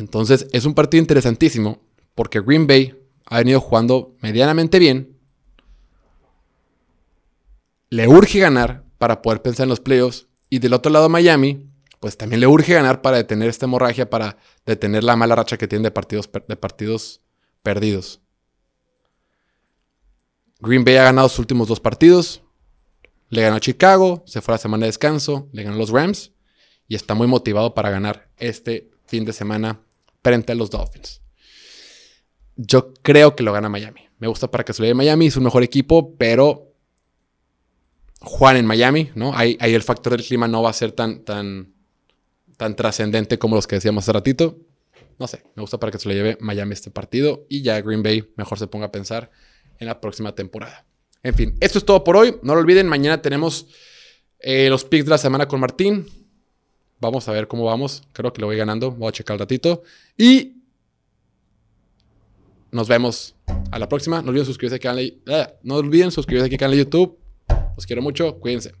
[0.00, 1.82] Entonces, es un partido interesantísimo
[2.14, 5.16] porque Green Bay ha venido jugando medianamente bien.
[7.90, 10.26] Le urge ganar para poder pensar en los playoffs.
[10.48, 11.66] Y del otro lado, Miami
[12.00, 15.68] pues también le urge ganar para detener esta hemorragia, para detener la mala racha que
[15.68, 17.20] tiene de partidos, de partidos
[17.62, 18.22] perdidos.
[20.60, 22.42] Green Bay ha ganado sus últimos dos partidos.
[23.28, 25.90] Le ganó a Chicago, se fue a la semana de descanso, le ganó a los
[25.90, 26.32] Rams
[26.88, 29.80] y está muy motivado para ganar este fin de semana
[30.22, 31.20] frente a los Dolphins.
[32.56, 34.02] Yo creo que lo gana Miami.
[34.18, 36.74] Me gusta para que se lo lleve Miami, es un mejor equipo, pero
[38.20, 39.34] Juan en Miami, ¿no?
[39.34, 41.72] Ahí, ahí, el factor del clima no va a ser tan, tan,
[42.58, 44.58] tan trascendente como los que decíamos hace ratito.
[45.18, 48.02] No sé, me gusta para que se lo lleve Miami este partido y ya Green
[48.02, 49.30] Bay mejor se ponga a pensar
[49.78, 50.84] en la próxima temporada.
[51.22, 52.36] En fin, esto es todo por hoy.
[52.42, 53.66] No lo olviden, mañana tenemos
[54.38, 56.06] eh, los picks de la semana con Martín.
[57.00, 58.02] Vamos a ver cómo vamos.
[58.12, 58.90] Creo que lo voy ganando.
[58.90, 59.82] Voy a checar el ratito.
[60.16, 60.56] Y
[62.70, 63.34] nos vemos
[63.70, 64.22] a la próxima.
[64.22, 65.14] No olviden suscribirse canal.
[65.26, 67.18] Ah, no olviden suscribirse aquí al canal de YouTube.
[67.74, 68.38] Los quiero mucho.
[68.38, 68.72] Cuídense.